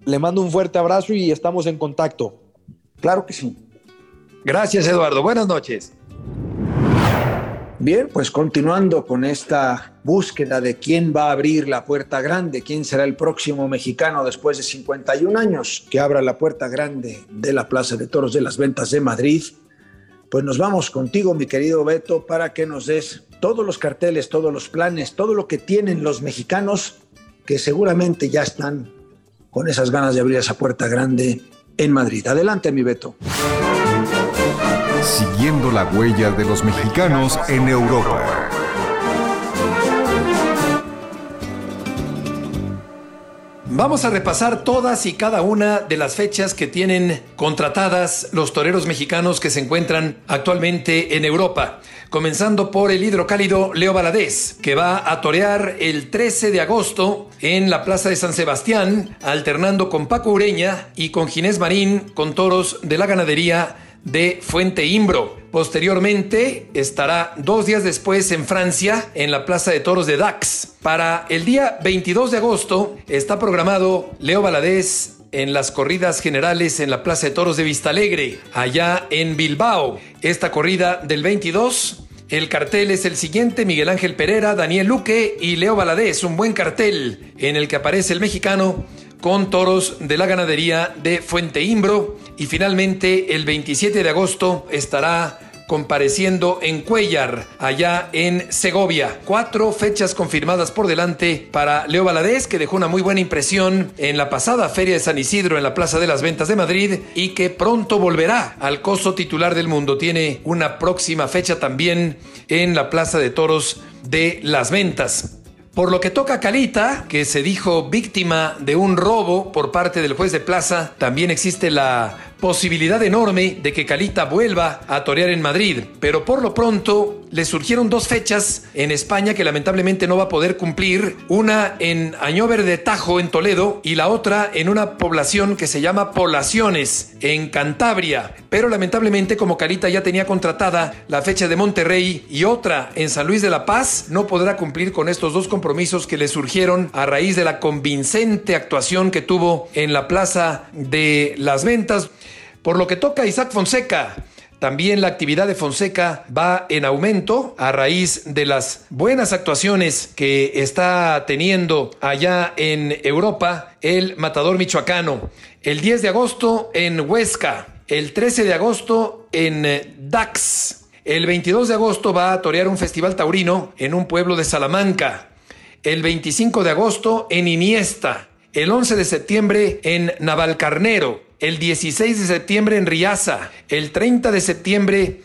[0.05, 2.35] Le mando un fuerte abrazo y estamos en contacto.
[3.01, 3.57] Claro que sí.
[4.45, 5.23] Gracias, Eduardo.
[5.23, 5.93] Buenas noches.
[7.79, 12.87] Bien, pues continuando con esta búsqueda de quién va a abrir la puerta grande, quién
[12.87, 17.69] será el próximo mexicano después de 51 años que abra la puerta grande de la
[17.69, 19.43] Plaza de Toros de las Ventas de Madrid,
[20.31, 24.51] pues nos vamos contigo, mi querido Beto, para que nos des todos los carteles, todos
[24.51, 26.97] los planes, todo lo que tienen los mexicanos
[27.45, 28.91] que seguramente ya están
[29.51, 31.43] con esas ganas de abrir esa puerta grande
[31.77, 32.27] en Madrid.
[32.27, 33.17] Adelante, mi Beto
[35.17, 38.51] siguiendo la huella de los mexicanos en Europa.
[43.65, 48.87] Vamos a repasar todas y cada una de las fechas que tienen contratadas los toreros
[48.87, 51.81] mexicanos que se encuentran actualmente en Europa.
[52.11, 57.71] Comenzando por el hidrocálido Leo Valadez, que va a torear el 13 de agosto en
[57.71, 62.81] la Plaza de San Sebastián, alternando con Paco Ureña y con Ginés Marín con toros
[62.83, 63.77] de la ganadería
[64.07, 65.37] de Fuente Imbro.
[65.51, 70.77] Posteriormente estará dos días después en Francia, en la Plaza de Toros de Dax.
[70.81, 76.91] Para el día 22 de agosto está programado Leo Valadez en las corridas generales en
[76.91, 79.99] la Plaza de Toros de Vistalegre, allá en Bilbao.
[80.23, 85.55] Esta corrida del 22 el cartel es el siguiente, Miguel Ángel Pereira, Daniel Luque y
[85.55, 88.85] Leo Valadez, un buen cartel en el que aparece el mexicano
[89.27, 95.65] con toros de la ganadería de Fuente Imbro y finalmente el 27 de agosto estará
[95.67, 99.19] compareciendo en Cuellar, allá en Segovia.
[99.25, 104.17] Cuatro fechas confirmadas por delante para Leo Valadez, que dejó una muy buena impresión en
[104.17, 107.31] la pasada Feria de San Isidro en la Plaza de las Ventas de Madrid y
[107.31, 109.99] que pronto volverá al coso titular del mundo.
[109.99, 115.37] Tiene una próxima fecha también en la Plaza de Toros de las Ventas.
[115.77, 120.01] Por lo que toca a Calita, que se dijo víctima de un robo por parte
[120.01, 125.31] del juez de plaza, también existe la posibilidad enorme de que Calita vuelva a torear
[125.31, 130.17] en Madrid, pero por lo pronto le surgieron dos fechas en España que lamentablemente no
[130.17, 134.69] va a poder cumplir, una en Añover de Tajo en Toledo y la otra en
[134.69, 140.95] una población que se llama Polaciones en Cantabria, pero lamentablemente como Calita ya tenía contratada
[141.09, 144.93] la fecha de Monterrey y otra en San Luis de la Paz, no podrá cumplir
[144.93, 149.69] con estos dos compromisos que le surgieron a raíz de la convincente actuación que tuvo
[149.75, 152.11] en la Plaza de las Ventas.
[152.67, 154.17] Por lo que toca a Isaac Fonseca,
[154.59, 160.51] también la actividad de Fonseca va en aumento a raíz de las buenas actuaciones que
[160.57, 165.31] está teniendo allá en Europa el matador michoacano.
[165.63, 171.75] El 10 de agosto en Huesca, el 13 de agosto en Dax, el 22 de
[171.75, 175.29] agosto va a torear un festival taurino en un pueblo de Salamanca,
[175.85, 182.27] el 25 de agosto en Iniesta, el 11 de septiembre en Navalcarnero, el 16 de
[182.27, 185.21] septiembre en Riaza, el 30 de septiembre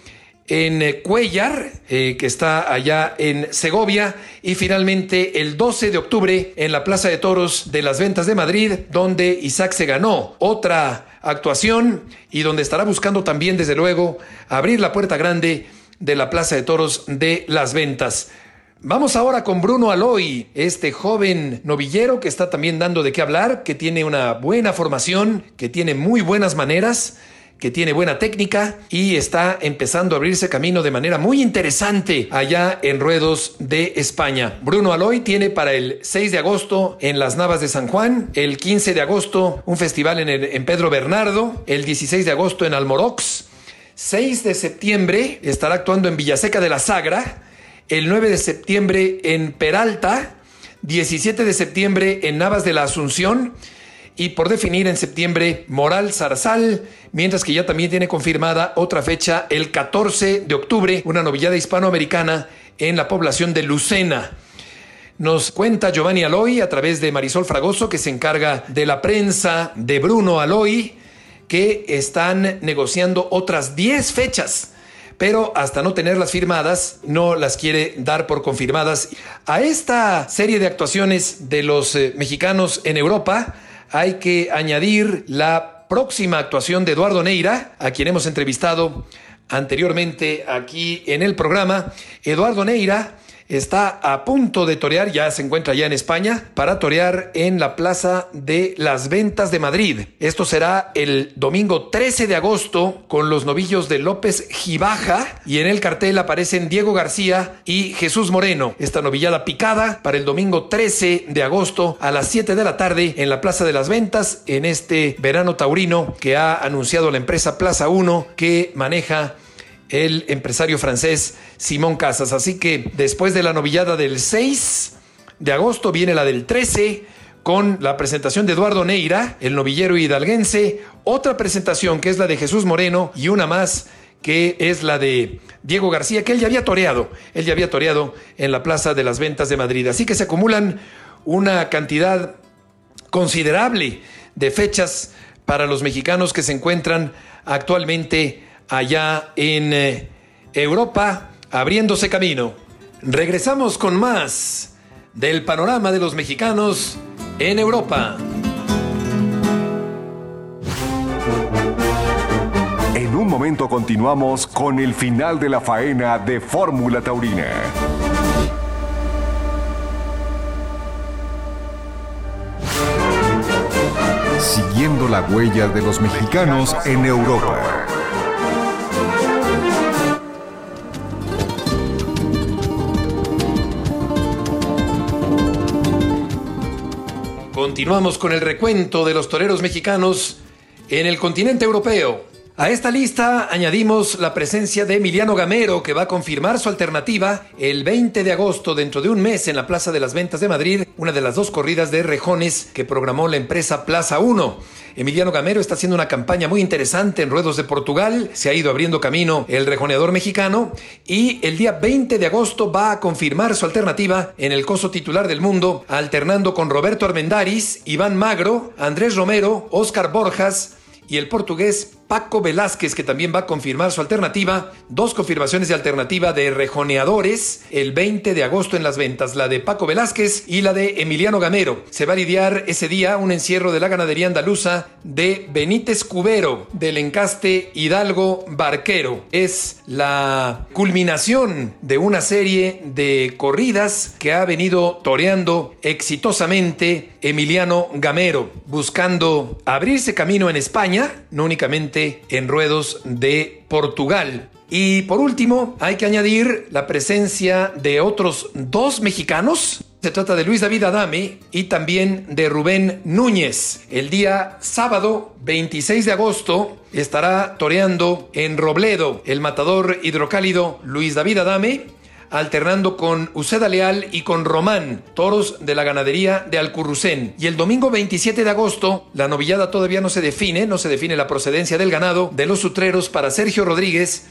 [0.47, 6.53] en eh, Cuellar, eh, que está allá en Segovia, y finalmente el 12 de octubre
[6.57, 11.19] en la Plaza de Toros de las Ventas de Madrid, donde Isaac se ganó otra
[11.21, 14.17] actuación y donde estará buscando también, desde luego,
[14.49, 15.67] abrir la puerta grande
[15.99, 18.31] de la Plaza de Toros de las Ventas.
[18.83, 23.61] Vamos ahora con Bruno Aloy, este joven novillero que está también dando de qué hablar,
[23.61, 27.17] que tiene una buena formación, que tiene muy buenas maneras,
[27.59, 32.79] que tiene buena técnica y está empezando a abrirse camino de manera muy interesante allá
[32.81, 34.59] en Ruedos de España.
[34.63, 38.57] Bruno Aloy tiene para el 6 de agosto en las Navas de San Juan, el
[38.57, 43.45] 15 de agosto un festival en, en Pedro Bernardo, el 16 de agosto en Almorox,
[43.93, 47.43] 6 de septiembre estará actuando en Villaseca de la Sagra,
[47.91, 50.35] el 9 de septiembre en Peralta,
[50.83, 53.53] 17 de septiembre en Navas de la Asunción
[54.15, 59.45] y por definir en septiembre Moral Zarzal, mientras que ya también tiene confirmada otra fecha
[59.49, 62.47] el 14 de octubre, una novillada hispanoamericana
[62.77, 64.37] en la población de Lucena.
[65.17, 69.73] Nos cuenta Giovanni Aloy a través de Marisol Fragoso, que se encarga de la prensa
[69.75, 70.93] de Bruno Aloy,
[71.49, 74.71] que están negociando otras 10 fechas
[75.21, 79.09] pero hasta no tenerlas firmadas, no las quiere dar por confirmadas.
[79.45, 83.53] A esta serie de actuaciones de los eh, mexicanos en Europa
[83.91, 89.05] hay que añadir la próxima actuación de Eduardo Neira, a quien hemos entrevistado
[89.47, 91.93] anteriormente aquí en el programa.
[92.23, 93.19] Eduardo Neira
[93.51, 97.75] está a punto de torear, ya se encuentra ya en España, para torear en la
[97.75, 99.99] Plaza de las Ventas de Madrid.
[100.19, 105.67] Esto será el domingo 13 de agosto con los novillos de López Gibaja y en
[105.67, 108.75] el cartel aparecen Diego García y Jesús Moreno.
[108.79, 113.15] Esta novillada picada para el domingo 13 de agosto a las 7 de la tarde
[113.17, 117.57] en la Plaza de las Ventas en este verano taurino que ha anunciado la empresa
[117.57, 119.35] Plaza 1 que maneja
[119.91, 122.33] el empresario francés Simón Casas.
[122.33, 124.93] Así que después de la novillada del 6
[125.39, 127.05] de agosto viene la del 13
[127.43, 132.37] con la presentación de Eduardo Neira, el novillero hidalguense, otra presentación que es la de
[132.37, 133.87] Jesús Moreno y una más
[134.21, 138.13] que es la de Diego García, que él ya había toreado, él ya había toreado
[138.37, 139.87] en la Plaza de las Ventas de Madrid.
[139.87, 140.79] Así que se acumulan
[141.25, 142.35] una cantidad
[143.09, 144.01] considerable
[144.35, 145.13] de fechas
[145.45, 147.13] para los mexicanos que se encuentran
[147.45, 150.09] actualmente allá en eh,
[150.53, 152.53] Europa, abriéndose camino.
[153.01, 154.75] Regresamos con más
[155.13, 156.97] del panorama de los mexicanos
[157.37, 158.15] en Europa.
[162.95, 167.47] En un momento continuamos con el final de la faena de Fórmula Taurina.
[174.39, 178.00] Siguiendo la huella de los mexicanos en Europa.
[187.61, 190.37] Continuamos con el recuento de los toreros mexicanos
[190.89, 192.30] en el continente europeo.
[192.61, 197.47] A esta lista añadimos la presencia de Emiliano Gamero, que va a confirmar su alternativa
[197.57, 200.47] el 20 de agosto, dentro de un mes, en la Plaza de las Ventas de
[200.47, 204.59] Madrid, una de las dos corridas de rejones que programó la empresa Plaza 1.
[204.95, 208.69] Emiliano Gamero está haciendo una campaña muy interesante en Ruedos de Portugal, se ha ido
[208.69, 210.71] abriendo camino el rejoneador mexicano
[211.07, 215.27] y el día 20 de agosto va a confirmar su alternativa en el coso titular
[215.27, 220.75] del mundo, alternando con Roberto Armendaris, Iván Magro, Andrés Romero, Óscar Borjas
[221.07, 224.73] y el portugués Paco Velázquez, que también va a confirmar su alternativa.
[224.89, 229.61] Dos confirmaciones de alternativa de rejoneadores el 20 de agosto en las ventas, la de
[229.61, 231.85] Paco Velázquez y la de Emiliano Gamero.
[231.89, 236.67] Se va a lidiar ese día un encierro de la ganadería andaluza de Benítez Cubero,
[236.73, 239.23] del encaste Hidalgo Barquero.
[239.31, 248.51] Es la culminación de una serie de corridas que ha venido toreando exitosamente Emiliano Gamero,
[248.65, 254.49] buscando abrirse camino en España, no únicamente en ruedos de Portugal.
[254.69, 259.83] Y por último, hay que añadir la presencia de otros dos mexicanos.
[260.01, 263.81] Se trata de Luis David Adame y también de Rubén Núñez.
[263.91, 271.39] El día sábado 26 de agosto estará toreando en Robledo el matador hidrocálido Luis David
[271.39, 272.00] Adame
[272.31, 277.35] alternando con Uceda Leal y con Román, toros de la ganadería de Alcurrucén.
[277.37, 281.15] Y el domingo 27 de agosto, la novillada todavía no se define, no se define
[281.17, 284.25] la procedencia del ganado de los sutreros para Sergio Rodríguez,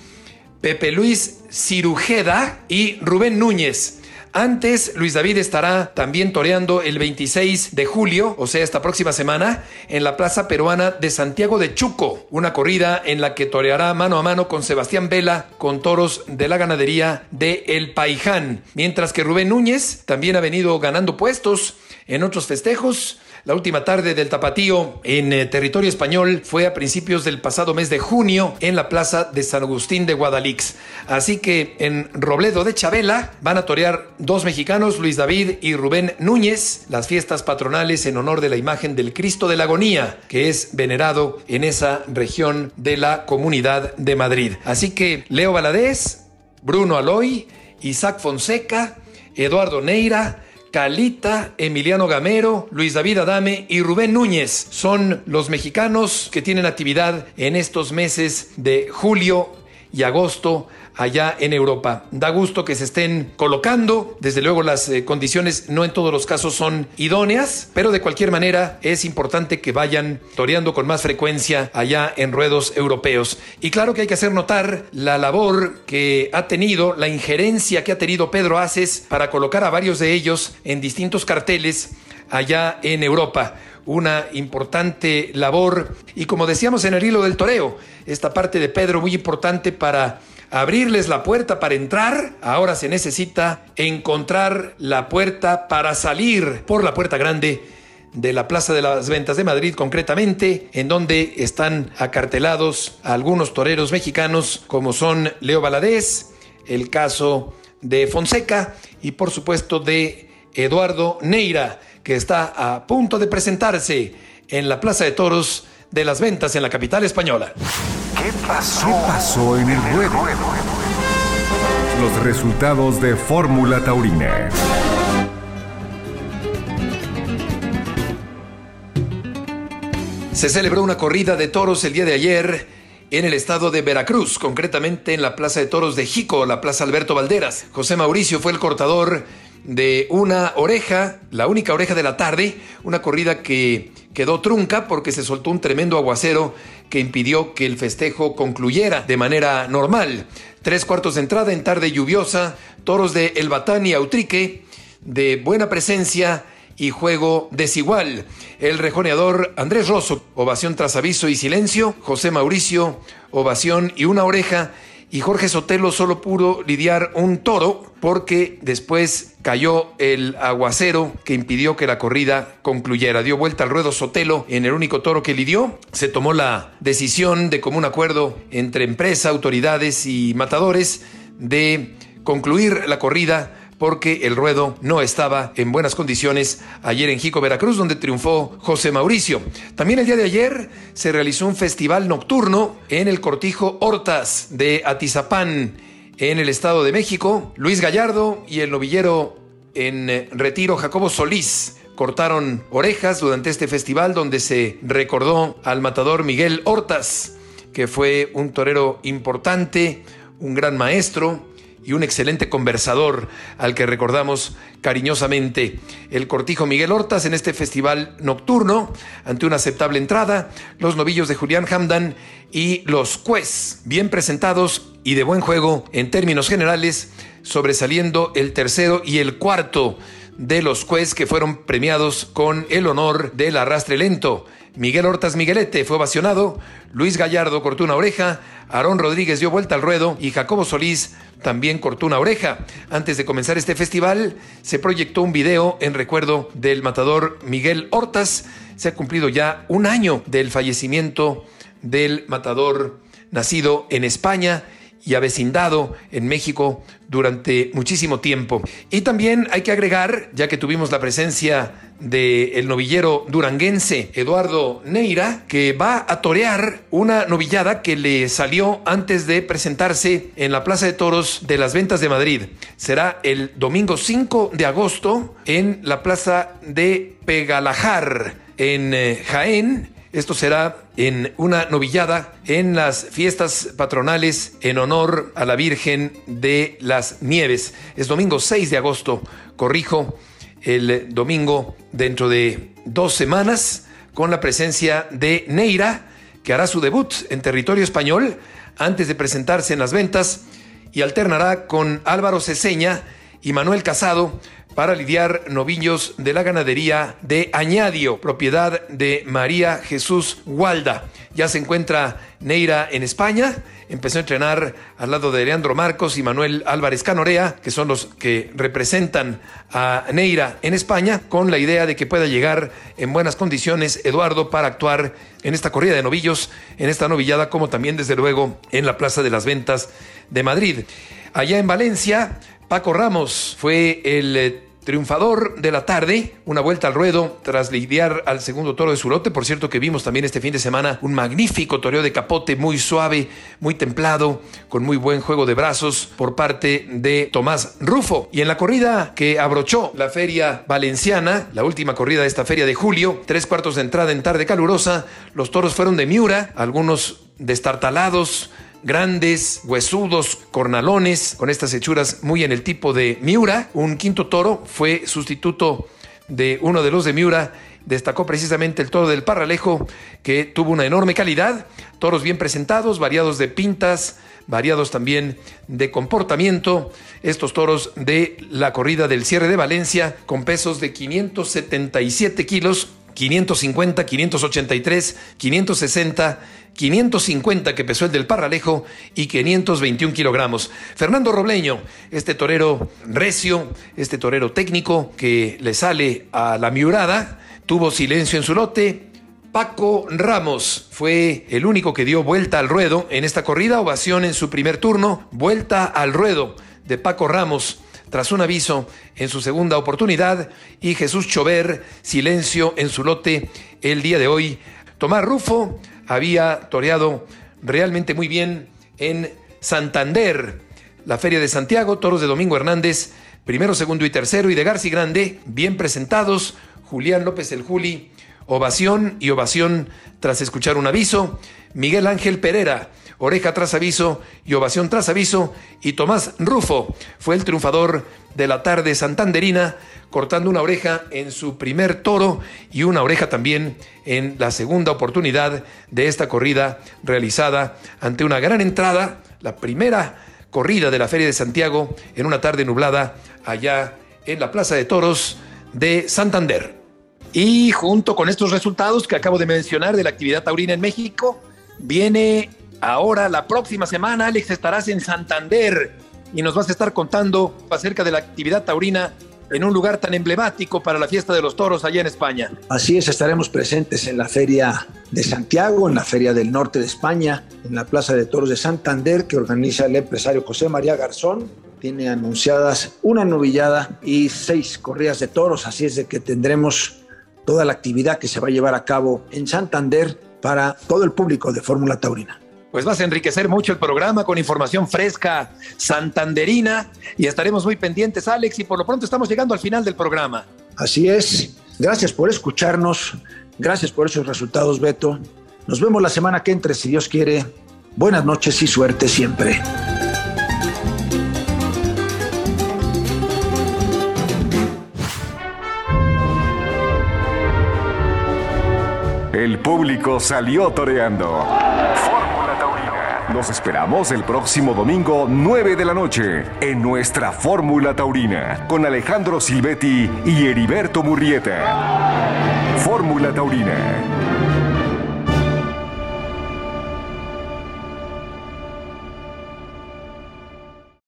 [0.61, 4.00] Pepe Luis Cirujeda y Rubén Núñez.
[4.33, 9.65] Antes, Luis David estará también toreando el 26 de julio, o sea, esta próxima semana,
[9.89, 14.19] en la Plaza Peruana de Santiago de Chuco, una corrida en la que toreará mano
[14.19, 19.25] a mano con Sebastián Vela con toros de la ganadería de El Paiján, mientras que
[19.25, 21.75] Rubén Núñez también ha venido ganando puestos
[22.07, 27.25] en otros festejos la última tarde del tapatío en eh, territorio español fue a principios
[27.25, 30.75] del pasado mes de junio en la plaza de San Agustín de Guadalix.
[31.07, 36.15] Así que en Robledo de Chabela van a torear dos mexicanos, Luis David y Rubén
[36.19, 40.49] Núñez, las fiestas patronales en honor de la imagen del Cristo de la Agonía, que
[40.49, 44.53] es venerado en esa región de la Comunidad de Madrid.
[44.65, 46.27] Así que Leo Valadez,
[46.63, 47.49] Bruno Aloy,
[47.81, 48.97] Isaac Fonseca,
[49.35, 56.43] Eduardo Neira, Calita, Emiliano Gamero, Luis David Adame y Rubén Núñez son los mexicanos que
[56.43, 59.49] tienen actividad en estos meses de julio
[59.93, 60.69] y agosto
[61.01, 62.05] allá en Europa.
[62.11, 64.19] Da gusto que se estén colocando.
[64.21, 68.31] Desde luego las eh, condiciones no en todos los casos son idóneas, pero de cualquier
[68.31, 73.39] manera es importante que vayan toreando con más frecuencia allá en ruedos europeos.
[73.63, 77.93] Y claro que hay que hacer notar la labor que ha tenido, la injerencia que
[77.93, 81.93] ha tenido Pedro Aces para colocar a varios de ellos en distintos carteles
[82.29, 83.55] allá en Europa
[83.87, 89.01] una importante labor y como decíamos en el hilo del toreo, esta parte de Pedro
[89.01, 90.21] muy importante para
[90.51, 96.95] abrirles la puerta para entrar, ahora se necesita encontrar la puerta para salir por la
[96.95, 97.63] puerta grande
[98.13, 103.93] de la Plaza de las Ventas de Madrid concretamente, en donde están acartelados algunos toreros
[103.93, 106.27] mexicanos como son Leo Valadez,
[106.67, 113.29] el caso de Fonseca y por supuesto de Eduardo Neira, que está a punto de
[113.29, 114.15] presentarse
[114.49, 117.55] en la Plaza de Toros de las Ventas en la capital española.
[118.23, 118.87] ¿Qué pasó?
[118.87, 120.13] ¿Qué pasó en el ruedo?
[122.03, 124.51] Los resultados de Fórmula Taurina.
[130.33, 132.67] Se celebró una corrida de toros el día de ayer
[133.11, 136.85] en el estado de Veracruz, concretamente en la Plaza de Toros de Jico, la Plaza
[136.85, 137.67] Alberto Valderas.
[137.73, 139.25] José Mauricio fue el cortador
[139.65, 145.13] de una oreja, la única oreja de la tarde, una corrida que quedó trunca porque
[145.13, 146.55] se soltó un tremendo aguacero
[146.89, 150.27] que impidió que el festejo concluyera de manera normal.
[150.63, 154.65] Tres cuartos de entrada en tarde lluviosa, toros de El Batán y Autrique,
[155.01, 156.45] de buena presencia
[156.77, 158.27] y juego desigual.
[158.59, 161.95] El rejoneador Andrés Rosso, ovación tras aviso y silencio.
[162.01, 162.99] José Mauricio,
[163.31, 164.73] ovación y una oreja.
[165.13, 171.77] Y Jorge Sotelo solo pudo lidiar un toro porque después cayó el aguacero que impidió
[171.77, 173.25] que la corrida concluyera.
[173.25, 175.81] Dio vuelta al ruedo Sotelo en el único toro que lidió.
[175.91, 181.03] Se tomó la decisión de común acuerdo entre empresa, autoridades y matadores
[181.41, 187.41] de concluir la corrida porque el ruedo no estaba en buenas condiciones ayer en Jico,
[187.41, 189.41] Veracruz, donde triunfó José Mauricio.
[189.75, 194.83] También el día de ayer se realizó un festival nocturno en el cortijo Hortas de
[194.85, 195.79] Atizapán,
[196.19, 197.55] en el Estado de México.
[197.57, 199.39] Luis Gallardo y el novillero
[199.73, 206.25] en eh, retiro Jacobo Solís cortaron orejas durante este festival donde se recordó al matador
[206.25, 207.37] Miguel Hortas,
[207.73, 210.05] que fue un torero importante,
[210.39, 211.50] un gran maestro,
[211.85, 213.29] y un excelente conversador
[213.59, 215.79] al que recordamos cariñosamente.
[216.11, 218.93] El cortijo Miguel Hortas en este festival nocturno,
[219.25, 222.15] ante una aceptable entrada, los novillos de Julián Hamdan
[222.53, 227.11] y los Cues, bien presentados y de buen juego en términos generales,
[227.43, 229.99] sobresaliendo el tercero y el cuarto
[230.37, 234.47] de los Cues que fueron premiados con el honor del arrastre lento.
[234.77, 236.59] Miguel Hortas Miguelete fue ovacionado,
[236.93, 241.79] Luis Gallardo cortó una oreja, Aarón Rodríguez dio vuelta al ruedo y Jacobo Solís también
[241.79, 242.59] cortó una oreja.
[242.89, 248.45] Antes de comenzar este festival, se proyectó un video en recuerdo del matador Miguel Hortas.
[248.77, 251.45] Se ha cumplido ya un año del fallecimiento
[251.83, 253.01] del matador
[253.31, 254.65] nacido en España
[255.05, 258.63] y avecindado en México durante muchísimo tiempo.
[258.89, 264.81] Y también hay que agregar, ya que tuvimos la presencia del el novillero duranguense Eduardo
[264.87, 270.65] Neira, que va a torear una novillada que le salió antes de presentarse en la
[270.65, 272.43] Plaza de Toros de las Ventas de Madrid.
[272.77, 280.35] Será el domingo 5 de agosto en la Plaza de Pegalajar, en eh, Jaén esto
[280.35, 287.23] será en una novillada en las fiestas patronales en honor a la Virgen de las
[287.23, 287.75] Nieves.
[287.97, 289.23] Es domingo 6 de agosto,
[289.55, 290.19] corrijo,
[290.63, 296.09] el domingo dentro de dos semanas con la presencia de Neira,
[296.43, 298.37] que hará su debut en territorio español
[298.79, 300.41] antes de presentarse en las ventas
[300.93, 303.03] y alternará con Álvaro Ceseña
[303.43, 304.41] y Manuel Casado
[304.75, 311.05] para lidiar novillos de la ganadería de Añadio, propiedad de María Jesús Gualda.
[311.35, 313.57] Ya se encuentra Neira en España,
[313.89, 318.07] empezó a entrenar al lado de Leandro Marcos y Manuel Álvarez Canorea, que son los
[318.19, 319.41] que representan
[319.73, 324.51] a Neira en España, con la idea de que pueda llegar en buenas condiciones Eduardo
[324.51, 328.87] para actuar en esta corrida de novillos, en esta novillada, como también desde luego en
[328.87, 329.91] la Plaza de las Ventas
[330.31, 330.81] de Madrid.
[331.33, 332.41] Allá en Valencia,
[332.71, 338.23] Paco Ramos fue el eh, triunfador de la tarde, una vuelta al ruedo tras lidiar
[338.27, 339.33] al segundo toro de su lote.
[339.33, 342.79] Por cierto que vimos también este fin de semana un magnífico toreo de capote, muy
[342.79, 348.29] suave, muy templado, con muy buen juego de brazos por parte de Tomás Rufo.
[348.31, 352.67] Y en la corrida que abrochó la feria valenciana, la última corrida de esta feria
[352.67, 357.23] de julio, tres cuartos de entrada en tarde calurosa, los toros fueron de Miura, algunos
[357.37, 358.53] destartalados,
[358.83, 363.71] grandes, huesudos, cornalones, con estas hechuras muy en el tipo de Miura.
[363.75, 365.89] Un quinto toro fue sustituto
[366.29, 367.53] de uno de los de Miura.
[367.85, 369.87] Destacó precisamente el toro del Parralejo,
[370.23, 371.67] que tuvo una enorme calidad.
[371.99, 376.93] Toros bien presentados, variados de pintas, variados también de comportamiento.
[377.23, 384.07] Estos toros de la corrida del cierre de Valencia, con pesos de 577 kilos, 550,
[384.07, 386.41] 583, 560,
[386.75, 388.85] 550 que pesó el del Parralejo
[389.15, 390.71] y 521 kilogramos.
[390.97, 391.81] Fernando Robleño,
[392.11, 398.45] este torero recio, este torero técnico que le sale a la miurada, tuvo silencio en
[398.45, 399.11] su lote.
[399.53, 404.33] Paco Ramos fue el único que dio vuelta al ruedo en esta corrida, ovación en
[404.33, 406.55] su primer turno, vuelta al ruedo
[406.85, 407.81] de Paco Ramos
[408.11, 408.87] tras un aviso
[409.17, 410.51] en su segunda oportunidad
[410.81, 413.51] y Jesús Chover, silencio en su lote
[413.83, 414.59] el día de hoy.
[414.99, 417.27] Tomás Rufo había toreado
[417.63, 420.61] realmente muy bien en Santander,
[421.07, 423.13] la Feria de Santiago, toros de Domingo Hernández,
[423.45, 426.55] primero, segundo y tercero, y de Garci Grande, bien presentados,
[426.85, 428.11] Julián López el Juli,
[428.47, 429.89] ovación y ovación
[430.19, 431.39] tras escuchar un aviso,
[431.73, 432.91] Miguel Ángel Pereira,
[433.21, 438.05] oreja tras aviso y ovación tras aviso, y Tomás Rufo fue el triunfador
[438.35, 439.77] de la tarde santanderina,
[440.11, 442.41] cortando una oreja en su primer toro
[442.73, 448.61] y una oreja también en la segunda oportunidad de esta corrida realizada ante una gran
[448.61, 453.15] entrada, la primera corrida de la Feria de Santiago en una tarde nublada
[453.45, 453.95] allá
[454.27, 455.39] en la Plaza de Toros
[455.73, 456.81] de Santander.
[457.33, 461.41] Y junto con estos resultados que acabo de mencionar de la actividad taurina en México,
[461.79, 462.51] viene
[462.81, 465.93] Ahora, la próxima semana, Alex, estarás en Santander
[466.33, 469.13] y nos vas a estar contando acerca de la actividad taurina
[469.51, 472.53] en un lugar tan emblemático para la fiesta de los toros allá en España.
[472.71, 476.87] Así es, estaremos presentes en la Feria de Santiago, en la Feria del Norte de
[476.87, 481.51] España, en la Plaza de Toros de Santander, que organiza el empresario José María Garzón.
[481.81, 486.99] Tiene anunciadas una novillada y seis corridas de toros, así es de que tendremos
[487.45, 491.13] toda la actividad que se va a llevar a cabo en Santander para todo el
[491.13, 492.41] público de Fórmula Taurina
[492.71, 498.29] pues vas a enriquecer mucho el programa con información fresca, santanderina, y estaremos muy pendientes,
[498.29, 500.45] Alex, y por lo pronto estamos llegando al final del programa.
[500.77, 501.57] Así es.
[501.79, 503.15] Gracias por escucharnos.
[503.59, 505.19] Gracias por esos resultados, Beto.
[505.67, 507.45] Nos vemos la semana que entre, si Dios quiere.
[507.97, 509.61] Buenas noches y suerte siempre.
[519.33, 521.47] El público salió toreando.
[523.33, 529.41] Nos esperamos el próximo domingo 9 de la noche en nuestra Fórmula Taurina con Alejandro
[529.41, 532.75] Silvetti y Heriberto Murrieta.
[532.79, 534.30] Fórmula Taurina